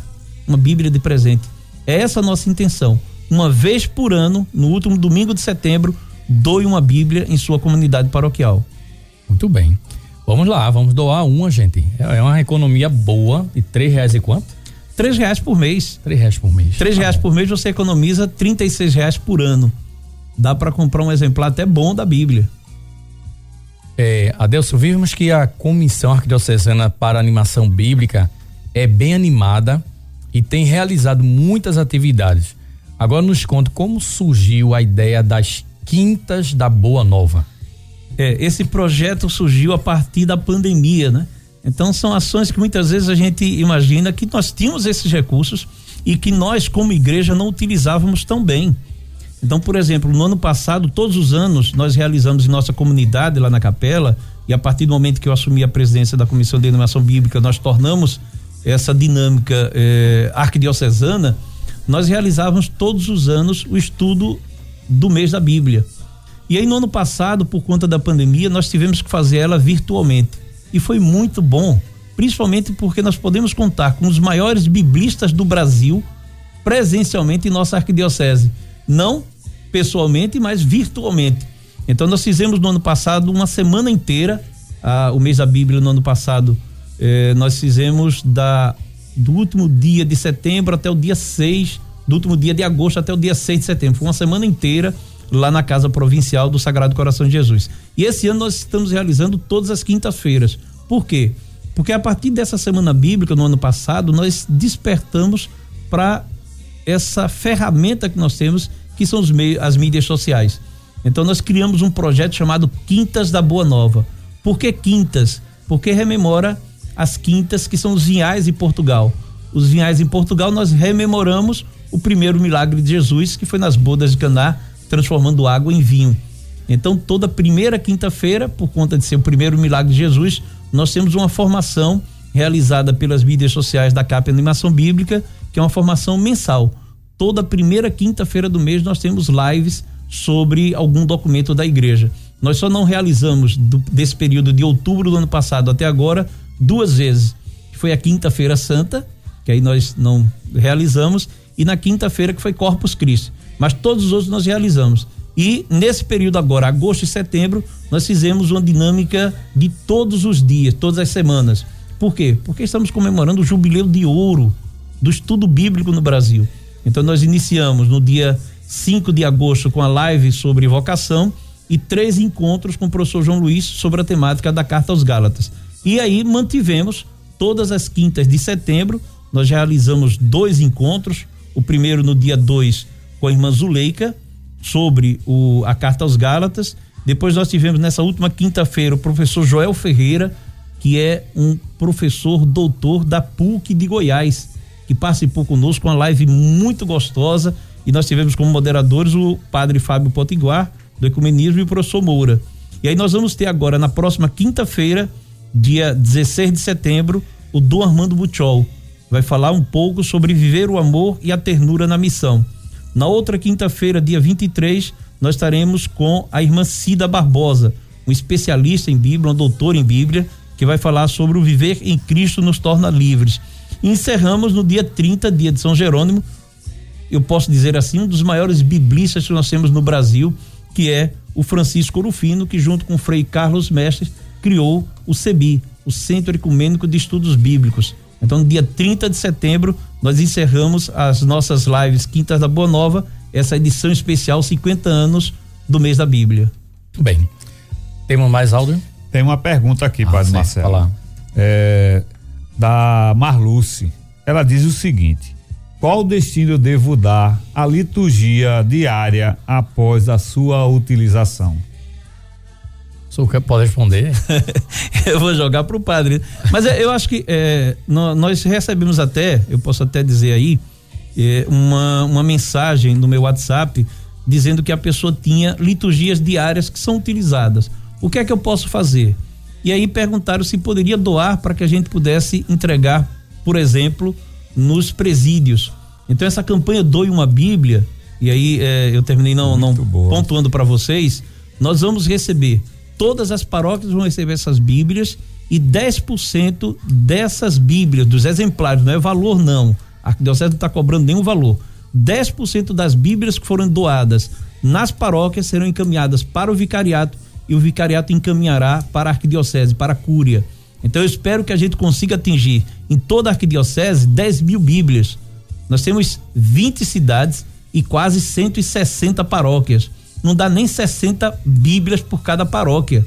uma 0.48 0.56
Bíblia 0.56 0.90
de 0.90 0.98
presente. 0.98 1.46
É 1.86 2.00
essa 2.00 2.20
a 2.20 2.22
nossa 2.22 2.48
intenção. 2.48 2.98
Uma 3.30 3.50
vez 3.50 3.84
por 3.84 4.14
ano, 4.14 4.46
no 4.54 4.68
último 4.68 4.96
domingo 4.96 5.34
de 5.34 5.40
setembro, 5.42 5.94
doe 6.26 6.64
uma 6.64 6.80
Bíblia 6.80 7.26
em 7.28 7.36
sua 7.36 7.58
comunidade 7.58 8.08
paroquial. 8.08 8.64
Muito 9.28 9.46
bem. 9.46 9.78
Vamos 10.26 10.48
lá, 10.48 10.70
vamos 10.70 10.94
doar 10.94 11.26
uma, 11.26 11.50
gente. 11.50 11.84
É 11.98 12.22
uma 12.22 12.40
economia 12.40 12.88
boa 12.88 13.46
de 13.54 13.60
três 13.60 13.92
reais 13.92 14.14
e 14.14 14.20
quanto? 14.20 14.46
Três 14.96 15.18
reais 15.18 15.38
por 15.38 15.58
mês. 15.58 16.00
Três 16.02 16.18
reais 16.18 16.38
por 16.38 16.54
mês. 16.54 16.78
Três 16.78 16.94
tá 16.94 17.02
reais 17.02 17.16
bom. 17.16 17.22
por 17.22 17.34
mês 17.34 17.50
você 17.50 17.68
economiza 17.68 18.26
trinta 18.26 18.64
e 18.64 18.70
seis 18.70 18.94
reais 18.94 19.18
por 19.18 19.42
ano 19.42 19.70
dá 20.36 20.54
para 20.54 20.72
comprar 20.72 21.02
um 21.02 21.12
exemplar 21.12 21.48
até 21.48 21.64
bom 21.64 21.94
da 21.94 22.04
Bíblia. 22.04 22.48
É, 23.96 24.34
Adelson, 24.38 24.76
vimos 24.76 25.14
que 25.14 25.30
a 25.30 25.46
Comissão 25.46 26.12
Arquidiocesana 26.12 26.90
para 26.90 27.18
Animação 27.18 27.68
Bíblica 27.68 28.30
é 28.74 28.86
bem 28.86 29.14
animada 29.14 29.82
e 30.32 30.42
tem 30.42 30.64
realizado 30.64 31.22
muitas 31.22 31.78
atividades. 31.78 32.56
Agora 32.98 33.22
nos 33.22 33.44
conta 33.44 33.70
como 33.70 34.00
surgiu 34.00 34.74
a 34.74 34.82
ideia 34.82 35.22
das 35.22 35.64
Quintas 35.84 36.52
da 36.52 36.68
Boa 36.68 37.04
Nova. 37.04 37.46
É, 38.18 38.36
esse 38.44 38.64
projeto 38.64 39.28
surgiu 39.28 39.72
a 39.72 39.78
partir 39.78 40.26
da 40.26 40.36
pandemia, 40.36 41.10
né? 41.10 41.26
Então 41.64 41.92
são 41.92 42.12
ações 42.12 42.50
que 42.50 42.58
muitas 42.58 42.90
vezes 42.90 43.08
a 43.08 43.14
gente 43.14 43.44
imagina 43.44 44.12
que 44.12 44.26
nós 44.26 44.52
tínhamos 44.52 44.86
esses 44.86 45.10
recursos 45.10 45.66
e 46.04 46.16
que 46.16 46.30
nós 46.30 46.68
como 46.68 46.92
igreja 46.92 47.34
não 47.34 47.48
utilizávamos 47.48 48.24
tão 48.24 48.44
bem. 48.44 48.76
Então, 49.44 49.60
por 49.60 49.76
exemplo, 49.76 50.10
no 50.10 50.24
ano 50.24 50.38
passado, 50.38 50.88
todos 50.88 51.18
os 51.18 51.34
anos, 51.34 51.74
nós 51.74 51.94
realizamos 51.94 52.46
em 52.46 52.48
nossa 52.48 52.72
comunidade 52.72 53.38
lá 53.38 53.50
na 53.50 53.60
capela, 53.60 54.16
e 54.48 54.54
a 54.54 54.58
partir 54.58 54.86
do 54.86 54.94
momento 54.94 55.20
que 55.20 55.28
eu 55.28 55.32
assumi 55.34 55.62
a 55.62 55.68
presidência 55.68 56.16
da 56.16 56.24
Comissão 56.24 56.58
de 56.58 56.66
Animação 56.66 57.02
Bíblica, 57.02 57.42
nós 57.42 57.58
tornamos 57.58 58.18
essa 58.64 58.94
dinâmica 58.94 59.70
eh, 59.74 60.32
arquidiocesana, 60.34 61.36
nós 61.86 62.08
realizávamos 62.08 62.68
todos 62.68 63.10
os 63.10 63.28
anos 63.28 63.66
o 63.68 63.76
estudo 63.76 64.40
do 64.88 65.10
mês 65.10 65.32
da 65.32 65.40
Bíblia. 65.40 65.84
E 66.48 66.56
aí 66.56 66.64
no 66.64 66.76
ano 66.78 66.88
passado, 66.88 67.44
por 67.44 67.62
conta 67.62 67.86
da 67.86 67.98
pandemia, 67.98 68.48
nós 68.48 68.70
tivemos 68.70 69.02
que 69.02 69.10
fazer 69.10 69.38
ela 69.38 69.58
virtualmente. 69.58 70.38
E 70.72 70.80
foi 70.80 70.98
muito 70.98 71.42
bom, 71.42 71.78
principalmente 72.16 72.72
porque 72.72 73.02
nós 73.02 73.16
podemos 73.16 73.52
contar 73.52 73.96
com 73.96 74.06
os 74.06 74.18
maiores 74.18 74.66
biblistas 74.66 75.34
do 75.34 75.44
Brasil 75.44 76.02
presencialmente 76.64 77.46
em 77.46 77.50
nossa 77.50 77.76
arquidiocese. 77.76 78.50
Não 78.88 79.22
pessoalmente, 79.74 80.38
mas 80.38 80.62
virtualmente. 80.62 81.44
Então 81.88 82.06
nós 82.06 82.22
fizemos 82.22 82.60
no 82.60 82.68
ano 82.68 82.78
passado 82.78 83.28
uma 83.32 83.44
semana 83.44 83.90
inteira, 83.90 84.40
o 85.12 85.18
mês 85.18 85.38
da 85.38 85.46
Bíblia 85.46 85.80
no 85.80 85.90
ano 85.90 86.00
passado, 86.00 86.56
eh, 86.96 87.34
nós 87.34 87.58
fizemos 87.58 88.22
da 88.22 88.76
do 89.16 89.32
último 89.32 89.68
dia 89.68 90.04
de 90.04 90.14
setembro 90.14 90.76
até 90.76 90.88
o 90.88 90.94
dia 90.94 91.16
6, 91.16 91.80
do 92.06 92.14
último 92.14 92.36
dia 92.36 92.54
de 92.54 92.62
agosto 92.62 93.00
até 93.00 93.12
o 93.12 93.16
dia 93.16 93.34
6 93.34 93.58
de 93.58 93.64
setembro. 93.64 93.98
Foi 93.98 94.06
uma 94.06 94.14
semana 94.14 94.46
inteira 94.46 94.94
lá 95.28 95.50
na 95.50 95.62
Casa 95.62 95.90
Provincial 95.90 96.48
do 96.48 96.58
Sagrado 96.58 96.94
Coração 96.94 97.26
de 97.26 97.32
Jesus. 97.32 97.68
E 97.96 98.04
esse 98.04 98.28
ano 98.28 98.40
nós 98.40 98.54
estamos 98.54 98.92
realizando 98.92 99.38
todas 99.38 99.70
as 99.70 99.82
quintas-feiras. 99.82 100.56
Por 100.88 101.04
quê? 101.04 101.32
Porque 101.74 101.92
a 101.92 101.98
partir 101.98 102.30
dessa 102.30 102.56
semana 102.56 102.92
bíblica, 102.92 103.34
no 103.34 103.44
ano 103.44 103.56
passado, 103.56 104.12
nós 104.12 104.46
despertamos 104.48 105.50
para 105.90 106.24
essa 106.86 107.28
ferramenta 107.28 108.08
que 108.08 108.18
nós 108.18 108.36
temos, 108.36 108.70
que 108.96 109.06
são 109.06 109.20
os 109.20 109.30
meios, 109.30 109.62
as 109.62 109.76
mídias 109.76 110.04
sociais. 110.04 110.60
Então 111.04 111.24
nós 111.24 111.40
criamos 111.40 111.82
um 111.82 111.90
projeto 111.90 112.34
chamado 112.34 112.70
Quintas 112.86 113.30
da 113.30 113.42
Boa 113.42 113.64
Nova. 113.64 114.06
Por 114.42 114.58
que 114.58 114.72
quintas? 114.72 115.40
Porque 115.68 115.92
rememora 115.92 116.60
as 116.96 117.16
quintas 117.16 117.66
que 117.66 117.76
são 117.76 117.92
os 117.92 118.04
vinhais 118.04 118.48
em 118.48 118.52
Portugal. 118.52 119.12
Os 119.52 119.68
vinhais 119.68 120.00
em 120.00 120.06
Portugal 120.06 120.50
nós 120.50 120.72
rememoramos 120.72 121.64
o 121.90 121.98
primeiro 121.98 122.40
milagre 122.40 122.82
de 122.82 122.90
Jesus, 122.90 123.36
que 123.36 123.46
foi 123.46 123.58
nas 123.58 123.76
bodas 123.76 124.12
de 124.12 124.16
Caná, 124.16 124.56
transformando 124.88 125.46
água 125.46 125.72
em 125.72 125.80
vinho. 125.80 126.16
Então, 126.68 126.96
toda 126.96 127.28
primeira 127.28 127.78
quinta-feira, 127.78 128.48
por 128.48 128.68
conta 128.68 128.96
de 128.98 129.04
ser 129.04 129.16
o 129.16 129.20
primeiro 129.20 129.56
milagre 129.58 129.92
de 129.92 129.98
Jesus, 129.98 130.42
nós 130.72 130.92
temos 130.92 131.14
uma 131.14 131.28
formação 131.28 132.02
realizada 132.32 132.92
pelas 132.92 133.22
mídias 133.22 133.52
sociais 133.52 133.92
da 133.92 134.02
CAP 134.02 134.28
Animação 134.28 134.72
Bíblica, 134.72 135.22
que 135.52 135.58
é 135.60 135.62
uma 135.62 135.68
formação 135.68 136.18
mensal. 136.18 136.74
Toda 137.16 137.42
primeira 137.42 137.90
quinta-feira 137.90 138.48
do 138.48 138.58
mês 138.58 138.82
nós 138.82 138.98
temos 138.98 139.28
lives 139.28 139.84
sobre 140.08 140.74
algum 140.74 141.06
documento 141.06 141.54
da 141.54 141.64
igreja. 141.64 142.10
Nós 142.42 142.56
só 142.56 142.68
não 142.68 142.84
realizamos 142.84 143.56
do, 143.56 143.78
desse 143.90 144.14
período 144.14 144.52
de 144.52 144.64
outubro 144.64 145.10
do 145.10 145.16
ano 145.16 145.26
passado 145.26 145.70
até 145.70 145.84
agora 145.84 146.28
duas 146.60 146.94
vezes. 146.94 147.34
Foi 147.72 147.92
a 147.92 147.96
quinta-feira 147.96 148.56
santa, 148.56 149.06
que 149.44 149.52
aí 149.52 149.60
nós 149.60 149.94
não 149.96 150.30
realizamos, 150.54 151.28
e 151.56 151.64
na 151.64 151.76
quinta-feira 151.76 152.32
que 152.32 152.42
foi 152.42 152.52
Corpus 152.52 152.94
Christi. 152.94 153.32
Mas 153.58 153.72
todos 153.72 154.06
os 154.06 154.12
outros 154.12 154.30
nós 154.30 154.46
realizamos. 154.46 155.06
E 155.36 155.66
nesse 155.68 156.04
período 156.04 156.38
agora, 156.38 156.68
agosto 156.68 157.02
e 157.02 157.06
setembro, 157.06 157.62
nós 157.90 158.06
fizemos 158.06 158.50
uma 158.50 158.62
dinâmica 158.62 159.34
de 159.54 159.68
todos 159.68 160.24
os 160.24 160.44
dias, 160.44 160.74
todas 160.74 160.98
as 160.98 161.08
semanas. 161.08 161.64
Por 161.98 162.14
quê? 162.14 162.36
Porque 162.44 162.62
estamos 162.62 162.90
comemorando 162.90 163.40
o 163.40 163.44
jubileu 163.44 163.86
de 163.86 164.04
ouro 164.04 164.54
do 165.00 165.10
estudo 165.10 165.46
bíblico 165.46 165.92
no 165.92 166.00
Brasil. 166.00 166.46
Então 166.84 167.02
nós 167.02 167.22
iniciamos 167.22 167.88
no 167.88 168.00
dia 168.00 168.38
5 168.66 169.12
de 169.12 169.24
agosto 169.24 169.70
com 169.70 169.82
a 169.82 169.86
live 169.86 170.32
sobre 170.32 170.66
vocação 170.66 171.32
e 171.68 171.78
três 171.78 172.18
encontros 172.18 172.76
com 172.76 172.86
o 172.86 172.90
professor 172.90 173.22
João 173.22 173.38
Luiz 173.38 173.64
sobre 173.64 174.00
a 174.00 174.04
temática 174.04 174.52
da 174.52 174.62
Carta 174.62 174.92
aos 174.92 175.02
Gálatas. 175.02 175.50
E 175.84 176.00
aí 176.00 176.22
mantivemos 176.24 177.06
todas 177.38 177.72
as 177.72 177.88
quintas 177.88 178.26
de 178.28 178.38
setembro, 178.38 179.00
nós 179.32 179.50
realizamos 179.50 180.16
dois 180.16 180.60
encontros, 180.60 181.26
o 181.54 181.62
primeiro 181.62 182.02
no 182.02 182.14
dia 182.14 182.36
2 182.36 182.86
com 183.20 183.28
a 183.28 183.32
irmã 183.32 183.50
Zuleika, 183.50 184.14
sobre 184.62 185.20
o, 185.26 185.62
a 185.66 185.74
carta 185.74 186.04
aos 186.04 186.16
Gálatas. 186.16 186.76
Depois 187.04 187.34
nós 187.34 187.48
tivemos 187.48 187.80
nessa 187.80 188.02
última 188.02 188.30
quinta-feira 188.30 188.94
o 188.94 188.98
professor 188.98 189.44
Joel 189.44 189.74
Ferreira, 189.74 190.34
que 190.80 190.98
é 190.98 191.26
um 191.36 191.56
professor 191.78 192.44
doutor 192.44 193.04
da 193.04 193.20
PUC 193.20 193.74
de 193.74 193.86
Goiás, 193.86 194.50
que 194.86 194.94
participou 194.94 195.44
conosco 195.44 195.86
uma 195.86 195.94
live 195.94 196.26
muito 196.26 196.84
gostosa. 196.84 197.54
E 197.86 197.92
nós 197.92 198.06
tivemos 198.06 198.34
como 198.34 198.50
moderadores 198.50 199.14
o 199.14 199.38
padre 199.50 199.78
Fábio 199.78 200.10
Potiguar, 200.10 200.72
do 200.98 201.06
Ecumenismo, 201.06 201.60
e 201.60 201.62
o 201.62 201.66
professor 201.66 202.02
Moura. 202.02 202.40
E 202.82 202.88
aí 202.88 202.94
nós 202.94 203.12
vamos 203.12 203.34
ter 203.34 203.46
agora, 203.46 203.78
na 203.78 203.88
próxima 203.88 204.28
quinta-feira, 204.28 205.08
dia 205.54 205.94
16 205.94 206.52
de 206.52 206.58
setembro, 206.58 207.22
o 207.52 207.60
Dom 207.60 207.82
Armando 207.82 208.14
Butiol 208.14 208.66
vai 209.10 209.22
falar 209.22 209.52
um 209.52 209.62
pouco 209.62 210.02
sobre 210.02 210.34
viver 210.34 210.68
o 210.68 210.78
amor 210.78 211.18
e 211.22 211.30
a 211.30 211.38
ternura 211.38 211.86
na 211.86 211.96
missão. 211.96 212.44
Na 212.94 213.06
outra 213.06 213.38
quinta-feira, 213.38 214.00
dia 214.00 214.18
23, 214.18 214.92
nós 215.20 215.36
estaremos 215.36 215.86
com 215.86 216.28
a 216.32 216.42
irmã 216.42 216.64
Cida 216.64 217.06
Barbosa, 217.06 217.72
um 218.06 218.12
especialista 218.12 218.90
em 218.90 218.96
Bíblia, 218.96 219.28
uma 219.28 219.34
doutora 219.34 219.78
em 219.78 219.84
Bíblia, 219.84 220.26
que 220.56 220.66
vai 220.66 220.78
falar 220.78 221.08
sobre 221.08 221.38
o 221.38 221.42
viver 221.42 221.78
em 221.82 221.96
Cristo 221.96 222.42
nos 222.42 222.58
torna 222.58 222.90
livres. 222.90 223.40
E 223.82 223.90
encerramos 223.90 224.52
no 224.52 224.64
dia 224.64 224.82
30, 224.82 225.30
dia 225.30 225.52
de 225.52 225.60
São 225.60 225.74
Jerônimo, 225.74 226.22
eu 227.10 227.20
posso 227.20 227.50
dizer 227.50 227.76
assim, 227.76 228.00
um 228.00 228.06
dos 228.06 228.22
maiores 228.22 228.62
biblistas 228.62 229.26
que 229.26 229.32
nós 229.32 229.48
temos 229.48 229.70
no 229.70 229.82
Brasil, 229.82 230.34
que 230.74 230.90
é 230.90 231.12
o 231.34 231.42
Francisco 231.42 231.98
Orufino, 231.98 232.46
que 232.46 232.58
junto 232.58 232.84
com 232.84 232.94
o 232.94 232.98
Frei 232.98 233.24
Carlos 233.24 233.70
Mestres 233.70 234.12
criou 234.40 234.86
o 235.06 235.14
CEBI, 235.14 235.62
o 235.84 235.92
Centro 235.92 236.34
Ecumênico 236.34 236.86
de 236.86 236.96
Estudos 236.96 237.36
Bíblicos. 237.36 237.94
Então, 238.20 238.38
no 238.38 238.44
dia 238.44 238.62
30 238.62 239.10
de 239.10 239.16
setembro, 239.16 239.76
nós 240.00 240.18
encerramos 240.18 240.90
as 240.90 241.22
nossas 241.22 241.66
lives 241.66 242.06
Quintas 242.06 242.40
da 242.40 242.48
Boa 242.48 242.66
Nova, 242.66 243.06
essa 243.32 243.56
edição 243.56 243.90
especial 243.90 244.42
50 244.42 244.88
anos 244.88 245.34
do 245.68 245.78
mês 245.78 245.98
da 245.98 246.06
Bíblia. 246.06 246.50
Muito 246.94 247.02
bem. 247.02 247.28
Temos 248.06 248.30
mais 248.30 248.52
áudio? 248.52 248.80
Tem 249.10 249.22
uma 249.22 249.36
pergunta 249.36 249.84
aqui, 249.84 250.04
ah, 250.04 250.10
Padre 250.10 250.26
sim, 250.26 250.32
Marcelo. 250.32 250.66
Falar. 250.66 250.90
É, 251.36 252.02
da 252.56 253.12
Marluce. 253.16 253.92
Ela 254.26 254.42
diz 254.42 254.64
o 254.64 254.72
seguinte: 254.72 255.34
qual 255.80 256.02
destino 256.02 256.52
eu 256.52 256.58
devo 256.58 256.96
dar 256.96 257.40
à 257.54 257.66
liturgia 257.66 258.64
diária 258.66 259.36
após 259.46 260.08
a 260.08 260.18
sua 260.18 260.66
utilização? 260.66 261.56
O 263.16 263.28
que 263.28 263.38
pode 263.38 263.66
responder? 263.66 264.10
eu 265.06 265.20
vou 265.20 265.34
jogar 265.34 265.62
para 265.64 265.76
o 265.76 265.80
padre. 265.80 266.20
Mas 266.50 266.64
eu 266.66 266.90
acho 266.90 267.08
que 267.08 267.24
é, 267.28 267.76
nós 267.86 268.42
recebemos 268.42 268.98
até, 268.98 269.40
eu 269.48 269.58
posso 269.58 269.84
até 269.84 270.02
dizer 270.02 270.32
aí, 270.32 270.58
é, 271.16 271.44
uma, 271.48 272.04
uma 272.04 272.22
mensagem 272.24 272.94
no 272.94 273.06
meu 273.06 273.22
WhatsApp 273.22 273.86
dizendo 274.26 274.62
que 274.62 274.72
a 274.72 274.76
pessoa 274.76 275.12
tinha 275.12 275.54
liturgias 275.60 276.20
diárias 276.20 276.68
que 276.68 276.78
são 276.78 276.96
utilizadas. 276.96 277.70
O 278.00 278.10
que 278.10 278.18
é 278.18 278.24
que 278.24 278.32
eu 278.32 278.38
posso 278.38 278.68
fazer? 278.68 279.14
E 279.64 279.72
aí 279.72 279.86
perguntaram 279.86 280.44
se 280.44 280.58
poderia 280.58 280.96
doar 280.96 281.38
para 281.38 281.54
que 281.54 281.64
a 281.64 281.66
gente 281.66 281.88
pudesse 281.88 282.44
entregar, 282.48 283.08
por 283.44 283.56
exemplo, 283.56 284.14
nos 284.54 284.92
presídios. 284.92 285.72
Então 286.08 286.28
essa 286.28 286.42
campanha 286.42 286.82
Doe 286.82 287.08
uma 287.08 287.26
Bíblia, 287.26 287.86
e 288.20 288.30
aí 288.30 288.58
é, 288.60 288.90
eu 288.92 289.02
terminei 289.02 289.34
não, 289.34 289.56
não 289.56 289.74
pontuando 289.74 290.50
para 290.50 290.64
vocês, 290.64 291.22
nós 291.58 291.80
vamos 291.80 292.06
receber 292.06 292.62
todas 292.96 293.30
as 293.30 293.44
paróquias 293.44 293.92
vão 293.92 294.02
receber 294.02 294.32
essas 294.32 294.58
Bíblias 294.58 295.18
e 295.50 295.58
10% 295.58 296.76
dessas 296.84 297.58
Bíblias, 297.58 298.06
dos 298.06 298.24
exemplares, 298.24 298.84
não 298.84 298.92
é 298.92 298.98
valor 298.98 299.38
não. 299.38 299.76
A 300.02 300.10
Arquidiocese 300.10 300.50
não 300.50 300.56
está 300.56 300.68
cobrando 300.68 301.04
nenhum 301.04 301.22
valor. 301.22 301.58
10% 301.96 302.72
das 302.72 302.94
Bíblias 302.94 303.38
que 303.38 303.46
foram 303.46 303.68
doadas 303.68 304.30
nas 304.62 304.90
paróquias 304.90 305.46
serão 305.46 305.66
encaminhadas 305.66 306.22
para 306.22 306.50
o 306.50 306.54
vicariato 306.54 307.18
e 307.48 307.54
o 307.54 307.60
vicariato 307.60 308.12
encaminhará 308.12 308.82
para 308.92 309.10
a 309.10 309.12
Arquidiocese, 309.12 309.74
para 309.74 309.92
a 309.92 309.96
Cúria. 309.96 310.44
Então 310.82 311.02
eu 311.02 311.06
espero 311.06 311.44
que 311.44 311.52
a 311.52 311.56
gente 311.56 311.76
consiga 311.76 312.14
atingir 312.14 312.64
em 312.88 312.98
toda 312.98 313.30
a 313.30 313.32
Arquidiocese 313.32 314.06
10 314.06 314.42
mil 314.42 314.60
Bíblias. 314.60 315.18
Nós 315.68 315.82
temos 315.82 316.20
20 316.34 316.84
cidades 316.84 317.44
e 317.72 317.82
quase 317.82 318.20
160 318.20 319.24
paróquias 319.24 319.90
não 320.24 320.34
dá 320.34 320.48
nem 320.48 320.66
60 320.66 321.38
Bíblias 321.44 322.00
por 322.00 322.22
cada 322.22 322.46
paróquia. 322.46 323.04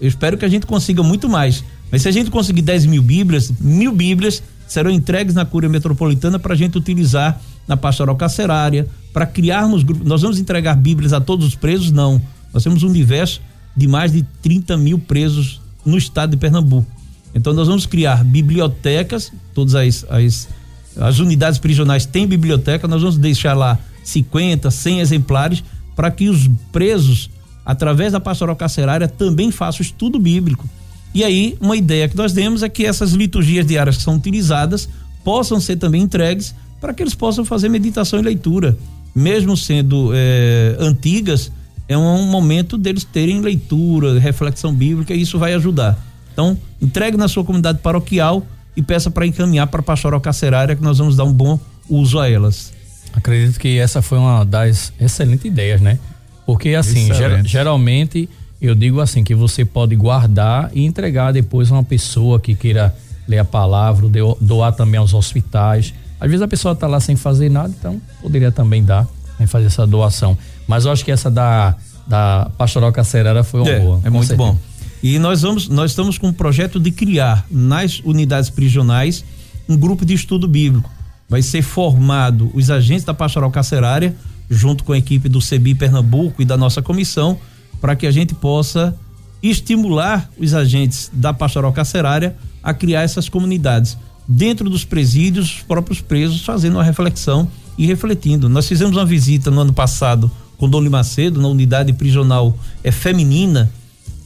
Eu 0.00 0.08
espero 0.08 0.36
que 0.36 0.44
a 0.44 0.48
gente 0.48 0.66
consiga 0.66 1.00
muito 1.00 1.28
mais. 1.28 1.64
Mas 1.92 2.02
se 2.02 2.08
a 2.08 2.10
gente 2.10 2.28
conseguir 2.28 2.62
10 2.62 2.86
mil 2.86 3.00
Bíblias, 3.00 3.52
mil 3.60 3.92
Bíblias 3.92 4.42
serão 4.66 4.90
entregues 4.90 5.32
na 5.32 5.44
Cúria 5.44 5.68
Metropolitana 5.68 6.40
para 6.40 6.54
a 6.54 6.56
gente 6.56 6.76
utilizar 6.76 7.40
na 7.68 7.76
pastoral 7.76 8.16
carcerária, 8.16 8.88
para 9.12 9.24
criarmos 9.24 9.84
grupos. 9.84 10.08
Nós 10.08 10.22
vamos 10.22 10.40
entregar 10.40 10.74
Bíblias 10.74 11.12
a 11.12 11.20
todos 11.20 11.46
os 11.46 11.54
presos? 11.54 11.92
Não. 11.92 12.20
Nós 12.52 12.64
temos 12.64 12.82
um 12.82 12.88
universo 12.88 13.40
de 13.76 13.86
mais 13.86 14.12
de 14.12 14.22
30 14.42 14.76
mil 14.76 14.98
presos 14.98 15.60
no 15.84 15.98
estado 15.98 16.30
de 16.30 16.36
Pernambuco. 16.36 16.90
Então 17.34 17.52
nós 17.52 17.68
vamos 17.68 17.84
criar 17.84 18.24
bibliotecas, 18.24 19.30
todas 19.54 19.74
as, 19.74 20.06
as, 20.08 20.48
as 20.96 21.18
unidades 21.18 21.58
prisionais 21.58 22.06
têm 22.06 22.26
biblioteca, 22.26 22.88
nós 22.88 23.02
vamos 23.02 23.18
deixar 23.18 23.54
lá 23.54 23.78
50, 24.02 24.70
100 24.70 25.00
exemplares 25.00 25.64
para 25.94 26.10
que 26.10 26.28
os 26.28 26.48
presos, 26.72 27.30
através 27.64 28.12
da 28.12 28.20
pastoral 28.20 28.56
carcerária, 28.56 29.06
também 29.06 29.50
façam 29.50 29.82
estudo 29.82 30.18
bíblico. 30.18 30.68
E 31.14 31.24
aí, 31.24 31.56
uma 31.60 31.76
ideia 31.76 32.08
que 32.08 32.16
nós 32.16 32.32
demos 32.32 32.62
é 32.62 32.68
que 32.68 32.84
essas 32.84 33.12
liturgias 33.12 33.66
diárias 33.66 33.96
que 33.96 34.02
são 34.02 34.16
utilizadas 34.16 34.88
possam 35.24 35.60
ser 35.60 35.76
também 35.76 36.02
entregues 36.02 36.54
para 36.80 36.92
que 36.92 37.02
eles 37.02 37.14
possam 37.14 37.44
fazer 37.44 37.68
meditação 37.68 38.18
e 38.18 38.22
leitura. 38.22 38.76
Mesmo 39.14 39.56
sendo 39.56 40.10
é, 40.14 40.76
antigas, 40.78 41.50
é 41.88 41.96
um 41.96 42.26
momento 42.26 42.76
deles 42.76 43.04
terem 43.04 43.40
leitura, 43.40 44.18
reflexão 44.18 44.74
bíblica, 44.74 45.14
e 45.14 45.20
isso 45.20 45.38
vai 45.38 45.54
ajudar. 45.54 45.98
Então, 46.32 46.58
entregue 46.82 47.16
na 47.16 47.28
sua 47.28 47.44
comunidade 47.44 47.78
paroquial 47.78 48.46
e 48.76 48.82
peça 48.82 49.10
para 49.10 49.26
encaminhar 49.26 49.66
para 49.68 49.80
a 49.80 49.82
pastoral 49.82 50.20
carcerária 50.20 50.76
que 50.76 50.82
nós 50.82 50.98
vamos 50.98 51.16
dar 51.16 51.24
um 51.24 51.32
bom 51.32 51.58
uso 51.88 52.18
a 52.18 52.28
elas. 52.28 52.72
Acredito 53.14 53.58
que 53.58 53.78
essa 53.78 54.02
foi 54.02 54.18
uma 54.18 54.44
das 54.44 54.92
excelentes 55.00 55.46
ideias, 55.46 55.80
né? 55.80 55.98
Porque 56.44 56.74
assim, 56.74 57.12
ger 57.14 57.44
geralmente 57.46 58.28
eu 58.60 58.74
digo 58.74 59.00
assim 59.00 59.24
que 59.24 59.34
você 59.34 59.64
pode 59.64 59.96
guardar 59.96 60.70
e 60.74 60.84
entregar 60.84 61.32
depois 61.32 61.70
a 61.70 61.74
uma 61.74 61.84
pessoa 61.84 62.40
que 62.40 62.54
queira 62.54 62.94
ler 63.26 63.38
a 63.38 63.44
palavra, 63.44 64.06
doar 64.40 64.72
também 64.72 64.98
aos 64.98 65.12
hospitais. 65.14 65.92
Às 66.20 66.30
vezes 66.30 66.42
a 66.42 66.48
pessoa 66.48 66.72
está 66.72 66.86
lá 66.86 67.00
sem 67.00 67.16
fazer 67.16 67.50
nada, 67.50 67.72
então 67.78 68.00
poderia 68.22 68.50
também 68.52 68.82
dar, 68.82 69.06
né, 69.38 69.46
fazer 69.46 69.66
essa 69.66 69.86
doação. 69.86 70.36
Mas 70.66 70.84
eu 70.84 70.92
acho 70.92 71.04
que 71.04 71.10
essa 71.10 71.30
da, 71.30 71.74
da 72.06 72.50
pastoral 72.56 72.92
carcerária 72.92 73.42
foi 73.44 73.60
uma 73.60 73.70
é, 73.70 73.80
boa. 73.80 74.00
É 74.04 74.10
muito 74.10 74.26
certeza. 74.26 74.52
bom. 74.52 74.58
E 75.02 75.18
nós 75.18 75.42
vamos, 75.42 75.68
nós 75.68 75.92
estamos 75.92 76.18
com 76.18 76.28
um 76.28 76.32
projeto 76.32 76.80
de 76.80 76.90
criar 76.90 77.46
nas 77.50 78.00
unidades 78.04 78.50
prisionais 78.50 79.24
um 79.68 79.76
grupo 79.76 80.04
de 80.04 80.14
estudo 80.14 80.48
bíblico. 80.48 80.90
Vai 81.28 81.42
ser 81.42 81.62
formado 81.62 82.50
os 82.54 82.70
agentes 82.70 83.04
da 83.04 83.12
pastoral 83.12 83.50
carcerária, 83.50 84.14
junto 84.48 84.84
com 84.84 84.92
a 84.92 84.98
equipe 84.98 85.28
do 85.28 85.40
CEBI 85.40 85.74
Pernambuco 85.74 86.40
e 86.40 86.44
da 86.44 86.56
nossa 86.56 86.80
comissão, 86.80 87.38
para 87.80 87.96
que 87.96 88.06
a 88.06 88.10
gente 88.10 88.34
possa 88.34 88.96
estimular 89.42 90.30
os 90.38 90.54
agentes 90.54 91.10
da 91.12 91.32
pastoral 91.32 91.72
carcerária 91.72 92.36
a 92.62 92.72
criar 92.72 93.02
essas 93.02 93.28
comunidades 93.28 93.98
dentro 94.26 94.68
dos 94.68 94.84
presídios, 94.84 95.56
os 95.56 95.62
próprios 95.62 96.00
presos 96.00 96.44
fazendo 96.44 96.74
uma 96.74 96.84
reflexão 96.84 97.48
e 97.78 97.86
refletindo. 97.86 98.48
Nós 98.48 98.66
fizemos 98.66 98.96
uma 98.96 99.04
visita 99.04 99.50
no 99.50 99.60
ano 99.60 99.72
passado 99.72 100.30
com 100.56 100.68
Dom 100.68 100.88
Macedo 100.88 101.40
na 101.40 101.48
unidade 101.48 101.92
prisional 101.92 102.56
é 102.82 102.90
feminina 102.90 103.70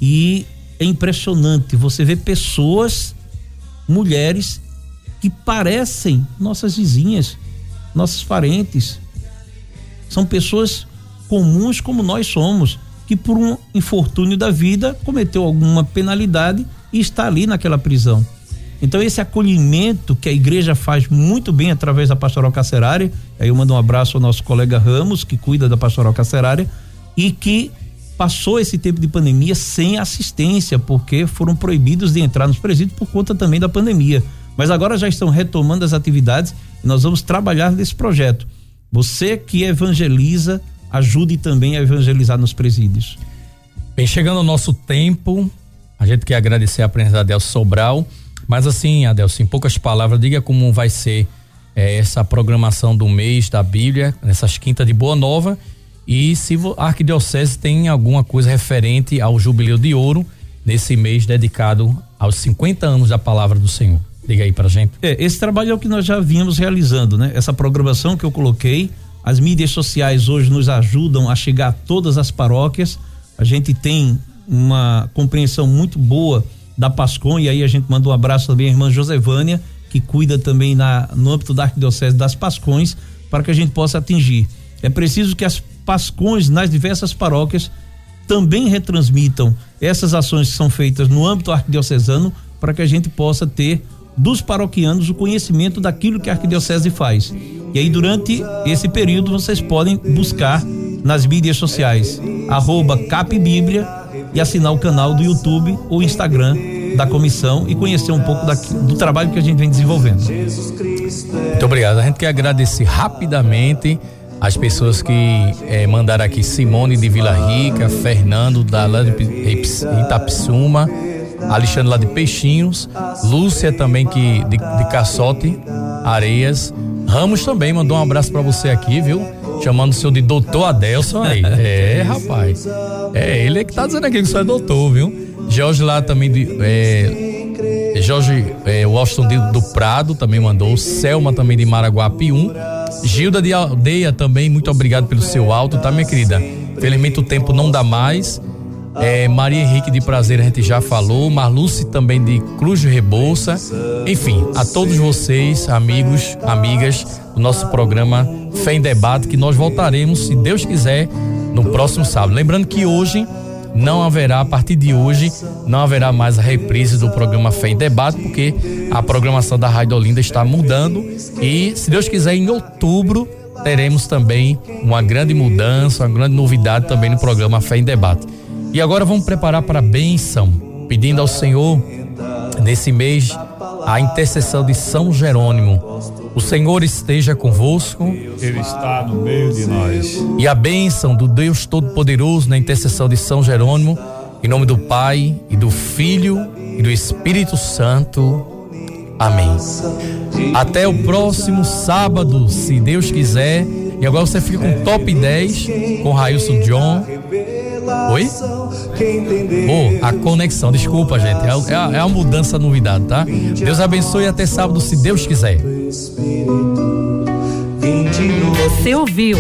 e 0.01 0.47
é 0.79 0.85
impressionante 0.85 1.77
você 1.77 2.05
ver 2.05 2.17
pessoas, 2.19 3.15
mulheres 3.89 4.61
que 5.21 5.29
parecem 5.29 6.27
nossas 6.39 6.77
vizinhas, 6.77 7.37
nossos 7.95 8.25
parentes. 8.25 8.99
São 10.09 10.25
pessoas 10.25 10.87
comuns 11.29 11.81
como 11.81 12.03
nós 12.03 12.27
somos, 12.27 12.79
que 13.07 13.15
por 13.15 13.37
um 13.37 13.57
infortúnio 13.75 14.37
da 14.37 14.51
vida 14.51 14.99
cometeu 15.05 15.45
alguma 15.45 15.85
penalidade 15.85 16.67
e 16.93 16.99
está 17.01 17.27
ali 17.27 17.47
naquela 17.47 17.77
prisão. 17.77 18.25
Então 18.83 19.03
esse 19.03 19.21
acolhimento 19.21 20.17
que 20.17 20.29
a 20.29 20.33
igreja 20.33 20.75
faz 20.75 21.09
muito 21.09 21.53
bem 21.53 21.71
através 21.71 22.09
da 22.09 22.17
pastoral 22.17 22.51
carcerária, 22.51 23.13
aí 23.39 23.49
eu 23.49 23.55
mando 23.55 23.75
um 23.75 23.77
abraço 23.77 24.17
ao 24.17 24.21
nosso 24.21 24.43
colega 24.43 24.79
Ramos, 24.79 25.23
que 25.23 25.37
cuida 25.37 25.69
da 25.69 25.77
pastoral 25.77 26.15
carcerária 26.15 26.69
e 27.17 27.31
que 27.31 27.71
passou 28.17 28.59
esse 28.59 28.79
tempo 28.79 29.01
de 29.01 29.09
pandemia 29.09 29.55
sem 29.55 29.99
assistência, 29.99 30.79
porque 30.79 31.27
foram 31.27 31.55
proibidos 31.55 32.13
de 32.13 32.21
entrar 32.21 32.47
nos 32.47 32.59
presídios 32.59 32.99
por 32.99 33.09
conta 33.09 33.35
também 33.35 33.61
da 33.61 33.69
pandemia. 33.69 34.23
Mas 34.57 34.71
agora 34.71 34.99
já 34.99 35.09
estão 35.09 35.29
retomando 35.29 35.85
as 35.85 35.93
atividades 35.93 36.55
e 36.83 36.87
nós 36.87 37.03
vamos 37.03 37.23
trabalhar 37.23 37.73
nesse 37.73 37.95
projeto. 37.95 38.47
Você 38.93 39.37
que 39.37 39.63
evangeliza, 39.63 40.61
ajude 40.91 41.37
também 41.37 41.77
a 41.77 41.81
evangelizar 41.81 42.37
nos 42.37 42.53
presídios. 42.53 43.19
Bem, 43.95 44.07
chegando 44.07 44.39
ao 44.39 44.45
nosso 44.45 44.73
tempo, 44.73 45.51
a 45.99 46.07
gente 46.07 46.27
quer 46.27 46.37
agradecer 46.37 46.83
a 46.83 46.89
presença 46.89 47.15
da 47.15 47.21
Adelso 47.21 47.49
Sobral 47.49 48.07
mas 48.51 48.67
assim, 48.67 49.07
Adelson, 49.07 49.45
em 49.45 49.47
poucas 49.47 49.79
palavras, 49.79 50.19
diga 50.19 50.43
como 50.43 50.73
vai 50.73 50.91
ser 50.91 51.25
é, 51.77 51.99
essa 51.99 52.25
programação 52.25 52.97
do 52.97 53.09
mês 53.09 53.49
da 53.49 53.63
Bíblia, 53.63 54.13
nessas 54.21 54.59
quintas 54.59 54.85
de 54.85 54.93
Boa 54.93 55.15
Nova, 55.15 55.57
e 56.05 56.35
se 56.35 56.59
a 56.77 56.87
Arquidiocese 56.87 57.57
tem 57.57 57.87
alguma 57.87 58.25
coisa 58.25 58.51
referente 58.51 59.21
ao 59.21 59.39
Jubileu 59.39 59.79
de 59.79 59.95
Ouro 59.95 60.27
nesse 60.67 60.97
mês 60.97 61.27
dedicado 61.27 61.97
aos 62.19 62.35
50 62.35 62.89
anos 62.89 63.11
da 63.11 63.19
Palavra 63.19 63.57
do 63.57 63.69
Senhor. 63.69 64.01
Diga 64.27 64.43
aí 64.43 64.51
pra 64.51 64.67
gente. 64.67 64.95
É, 65.01 65.17
esse 65.25 65.39
trabalho 65.39 65.71
é 65.71 65.75
o 65.75 65.79
que 65.79 65.87
nós 65.87 66.05
já 66.05 66.19
vínhamos 66.19 66.59
realizando, 66.59 67.17
né? 67.17 67.31
Essa 67.33 67.53
programação 67.53 68.17
que 68.17 68.25
eu 68.25 68.33
coloquei, 68.33 68.91
as 69.23 69.39
mídias 69.39 69.71
sociais 69.71 70.29
hoje 70.29 70.51
nos 70.51 70.69
ajudam 70.69 71.31
a 71.31 71.37
chegar 71.37 71.69
a 71.69 71.73
todas 71.73 72.19
as 72.19 72.33
paróquias. 72.33 72.99
A 73.39 73.45
gente 73.45 73.73
tem 73.73 74.19
uma 74.49 75.09
compreensão 75.15 75.69
muito 75.69 76.01
boa 76.01 76.45
da 76.81 76.89
Pascom, 76.89 77.39
e 77.39 77.47
aí 77.47 77.63
a 77.63 77.67
gente 77.67 77.85
manda 77.91 78.09
um 78.09 78.13
abraço 78.13 78.47
também 78.47 78.69
à 78.69 78.71
irmã 78.71 78.91
Josevânia, 78.91 79.61
que 79.91 80.01
cuida 80.01 80.39
também 80.39 80.75
na, 80.75 81.11
no 81.15 81.31
âmbito 81.31 81.53
da 81.53 81.65
Arquidiocese 81.65 82.17
das 82.17 82.35
Pascões, 82.35 82.97
para 83.31 83.43
que 83.43 83.51
a 83.51 83.55
gente 83.55 83.73
possa 83.73 83.99
atingir. 83.99 84.49
É 84.83 84.89
preciso 84.89 85.37
que 85.37 85.45
as 85.45 85.63
Pascões 85.85 86.49
nas 86.49 86.71
diversas 86.71 87.13
paróquias 87.13 87.71
também 88.27 88.69
retransmitam 88.69 89.55
essas 89.79 90.15
ações 90.15 90.49
que 90.49 90.57
são 90.57 90.71
feitas 90.71 91.09
no 91.09 91.27
âmbito 91.27 91.53
arquidiocesano, 91.53 92.33
para 92.59 92.73
que 92.73 92.81
a 92.81 92.87
gente 92.87 93.11
possa 93.11 93.47
ter 93.47 93.83
dos 94.17 94.41
paroquianos 94.41 95.11
o 95.11 95.15
conhecimento 95.15 95.81
daquilo 95.81 96.21
que 96.21 96.31
a 96.31 96.33
arquidiocese 96.33 96.89
faz. 96.89 97.35
E 97.75 97.79
aí, 97.79 97.91
durante 97.91 98.43
esse 98.65 98.89
período, 98.89 99.33
vocês 99.33 99.61
podem 99.61 99.97
buscar 99.97 100.65
nas 101.05 101.27
mídias 101.27 101.57
sociais, 101.57 102.21
arroba 102.49 102.97
Capbíblia 103.07 104.00
e 104.33 104.41
assinar 104.41 104.73
o 104.73 104.79
canal 104.79 105.15
do 105.15 105.23
YouTube 105.23 105.79
ou 105.89 106.03
Instagram 106.03 106.57
da 106.97 107.07
comissão 107.07 107.67
e 107.69 107.75
conhecer 107.75 108.13
um 108.13 108.21
pouco 108.21 108.47
do 108.83 108.97
trabalho 108.97 109.31
que 109.31 109.39
a 109.39 109.43
gente 109.43 109.59
vem 109.59 109.71
desenvolvendo. 109.71 110.21
Muito 110.23 111.65
obrigado. 111.65 111.99
A 111.99 112.03
gente 112.03 112.17
quer 112.17 112.29
agradecer 112.29 112.85
rapidamente 112.85 113.99
as 114.41 114.57
pessoas 114.57 115.03
que 115.03 115.13
eh, 115.69 115.87
mandaram 115.87 116.25
aqui 116.25 116.43
Simone 116.43 116.97
de 116.97 117.09
Vila 117.09 117.33
Rica, 117.33 117.89
Fernando 117.89 118.65
da 118.65 118.87
Itapsuma, 120.05 120.89
Alexandre 121.49 121.91
lá 121.91 121.97
de 121.97 122.07
Peixinhos, 122.07 122.89
Lúcia 123.25 123.71
também 123.73 124.07
que 124.07 124.43
de, 124.45 124.57
de 124.57 124.91
Caçote, 124.91 125.59
Areias, 126.05 126.73
Ramos 127.07 127.45
também 127.45 127.73
mandou 127.73 127.99
um 127.99 128.03
abraço 128.03 128.31
para 128.31 128.41
você 128.41 128.71
aqui, 128.71 129.01
viu? 129.01 129.40
Chamando 129.63 129.91
o 129.91 129.95
senhor 129.95 130.13
de 130.13 130.23
doutor 130.23 130.65
Adelson 130.65 131.23
aí. 131.23 131.43
É, 131.61 132.03
rapaz. 132.03 132.67
É, 133.15 133.45
ele 133.45 133.61
é 133.61 133.65
que 133.65 133.75
tá 133.75 133.87
dizendo 133.87 134.07
aqui 134.07 134.17
que 134.17 134.23
o 134.23 134.27
senhor 134.27 134.41
é 134.41 134.45
doutor, 134.45 134.93
viu? 134.93 135.31
Jorge 135.49 135.83
lá 135.83 136.01
também 136.01 136.31
de. 136.31 136.57
É, 136.61 138.01
Jorge 138.01 138.55
é, 138.65 138.87
Washington 138.87 139.29
de, 139.29 139.53
do 139.53 139.63
Prado 139.73 140.15
também 140.15 140.41
mandou. 140.41 140.77
Selma 140.77 141.33
também 141.33 141.57
de 141.57 141.67
Maraguapi 141.67 142.33
1. 142.33 142.53
Gilda 143.05 143.43
de 143.43 143.53
Aldeia 143.53 144.13
também, 144.13 144.49
muito 144.49 144.71
obrigado 144.71 145.07
pelo 145.07 145.23
seu 145.23 145.53
alto, 145.53 145.79
tá, 145.79 145.91
minha 145.91 146.05
querida? 146.05 146.41
Infelizmente 146.41 147.21
o 147.21 147.23
tempo 147.23 147.53
não 147.53 147.71
dá 147.71 147.83
mais. 147.83 148.41
É, 148.97 149.29
Maria 149.29 149.61
Henrique 149.61 149.91
de 149.91 150.01
Prazer 150.01 150.41
a 150.41 150.43
gente 150.43 150.63
já 150.63 150.81
falou, 150.81 151.31
Marluce 151.31 151.87
também 151.87 152.23
de 152.23 152.41
Cruz 152.59 152.81
de 152.81 152.89
Rebouça. 152.89 153.57
Enfim, 154.07 154.45
a 154.57 154.65
todos 154.65 154.97
vocês, 154.97 155.69
amigos, 155.69 156.37
amigas 156.43 157.07
nosso 157.41 157.67
programa 157.69 158.29
Fé 158.65 158.75
em 158.75 158.81
Debate, 158.81 159.27
que 159.27 159.37
nós 159.37 159.57
voltaremos, 159.57 160.27
se 160.27 160.37
Deus 160.37 160.65
quiser, 160.65 161.09
no 161.55 161.65
próximo 161.65 162.05
sábado. 162.05 162.35
Lembrando 162.35 162.67
que 162.67 162.87
hoje 162.87 163.27
não 163.75 164.03
haverá, 164.03 164.41
a 164.41 164.45
partir 164.45 164.77
de 164.77 164.93
hoje, 164.93 165.33
não 165.67 165.81
haverá 165.81 166.13
mais 166.13 166.39
a 166.39 166.43
reprise 166.43 166.99
do 166.99 167.11
programa 167.11 167.51
Fé 167.51 167.69
em 167.69 167.77
Debate, 167.77 168.21
porque 168.21 168.55
a 168.91 169.03
programação 169.03 169.59
da 169.59 169.69
Rádio 169.69 169.97
Olinda 169.97 170.21
está 170.21 170.45
mudando 170.45 171.05
e, 171.41 171.73
se 171.77 171.91
Deus 171.91 172.09
quiser, 172.09 172.35
em 172.35 172.49
outubro 172.51 173.29
teremos 173.63 174.07
também 174.07 174.59
uma 174.83 175.03
grande 175.03 175.35
mudança, 175.35 176.05
uma 176.07 176.15
grande 176.15 176.35
novidade 176.35 176.89
também 176.89 177.11
no 177.11 177.19
programa 177.19 177.61
Fé 177.61 177.77
em 177.77 177.85
Debate. 177.85 178.27
E 178.73 178.81
agora 178.81 179.05
vamos 179.05 179.25
preparar 179.25 179.63
para 179.63 179.81
a 179.81 179.83
bênção, 179.83 180.51
pedindo 180.89 181.21
ao 181.21 181.27
Senhor, 181.27 181.81
nesse 182.63 182.93
mês, 182.93 183.37
a 183.93 184.01
intercessão 184.01 184.65
de 184.65 184.73
São 184.73 185.13
Jerônimo. 185.13 185.83
O 186.33 186.41
Senhor 186.41 186.85
esteja 186.85 187.35
convosco. 187.35 188.05
Ele 188.05 188.61
está 188.61 189.05
no 189.05 189.23
meio 189.23 189.53
de 189.53 189.67
nós. 189.67 190.17
E 190.39 190.47
a 190.47 190.55
bênção 190.55 191.15
do 191.15 191.27
Deus 191.27 191.67
Todo-Poderoso 191.67 192.49
na 192.49 192.57
intercessão 192.57 193.09
de 193.09 193.17
São 193.17 193.43
Jerônimo 193.43 193.99
Em 194.43 194.49
nome 194.49 194.65
do 194.65 194.79
Pai 194.79 195.35
e 195.51 195.57
do 195.57 195.71
Filho 195.71 196.39
e 196.79 196.83
do 196.83 196.91
Espírito 196.91 197.57
Santo. 197.57 198.47
Amém. 199.19 199.57
Até 200.55 200.87
o 200.87 200.95
próximo 201.03 201.65
sábado, 201.65 202.49
se 202.49 202.79
Deus 202.79 203.11
quiser. 203.11 203.67
E 204.01 204.07
agora 204.07 204.25
você 204.25 204.41
fica 204.41 204.59
com 204.59 204.85
top 204.85 205.13
10 205.13 205.69
com 206.03 206.13
Railson 206.13 206.61
John. 206.61 207.05
Oi? 208.11 208.29
Oh, 209.69 210.05
a 210.05 210.13
conexão, 210.13 210.71
desculpa, 210.73 211.19
gente. 211.19 211.41
É, 211.45 211.49
é, 211.49 211.97
é 211.97 211.99
a 211.99 212.09
mudança, 212.09 212.59
novidade, 212.59 213.05
tá? 213.05 213.25
Deus 213.25 213.81
abençoe 213.81 214.27
até 214.27 214.47
sábado, 214.47 214.81
se 214.81 214.97
Deus 214.97 215.27
quiser. 215.27 215.59
Você 218.69 218.95
ouviu? 218.95 219.39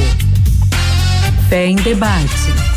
Fé 1.48 1.66
em 1.66 1.76
debate 1.76 2.69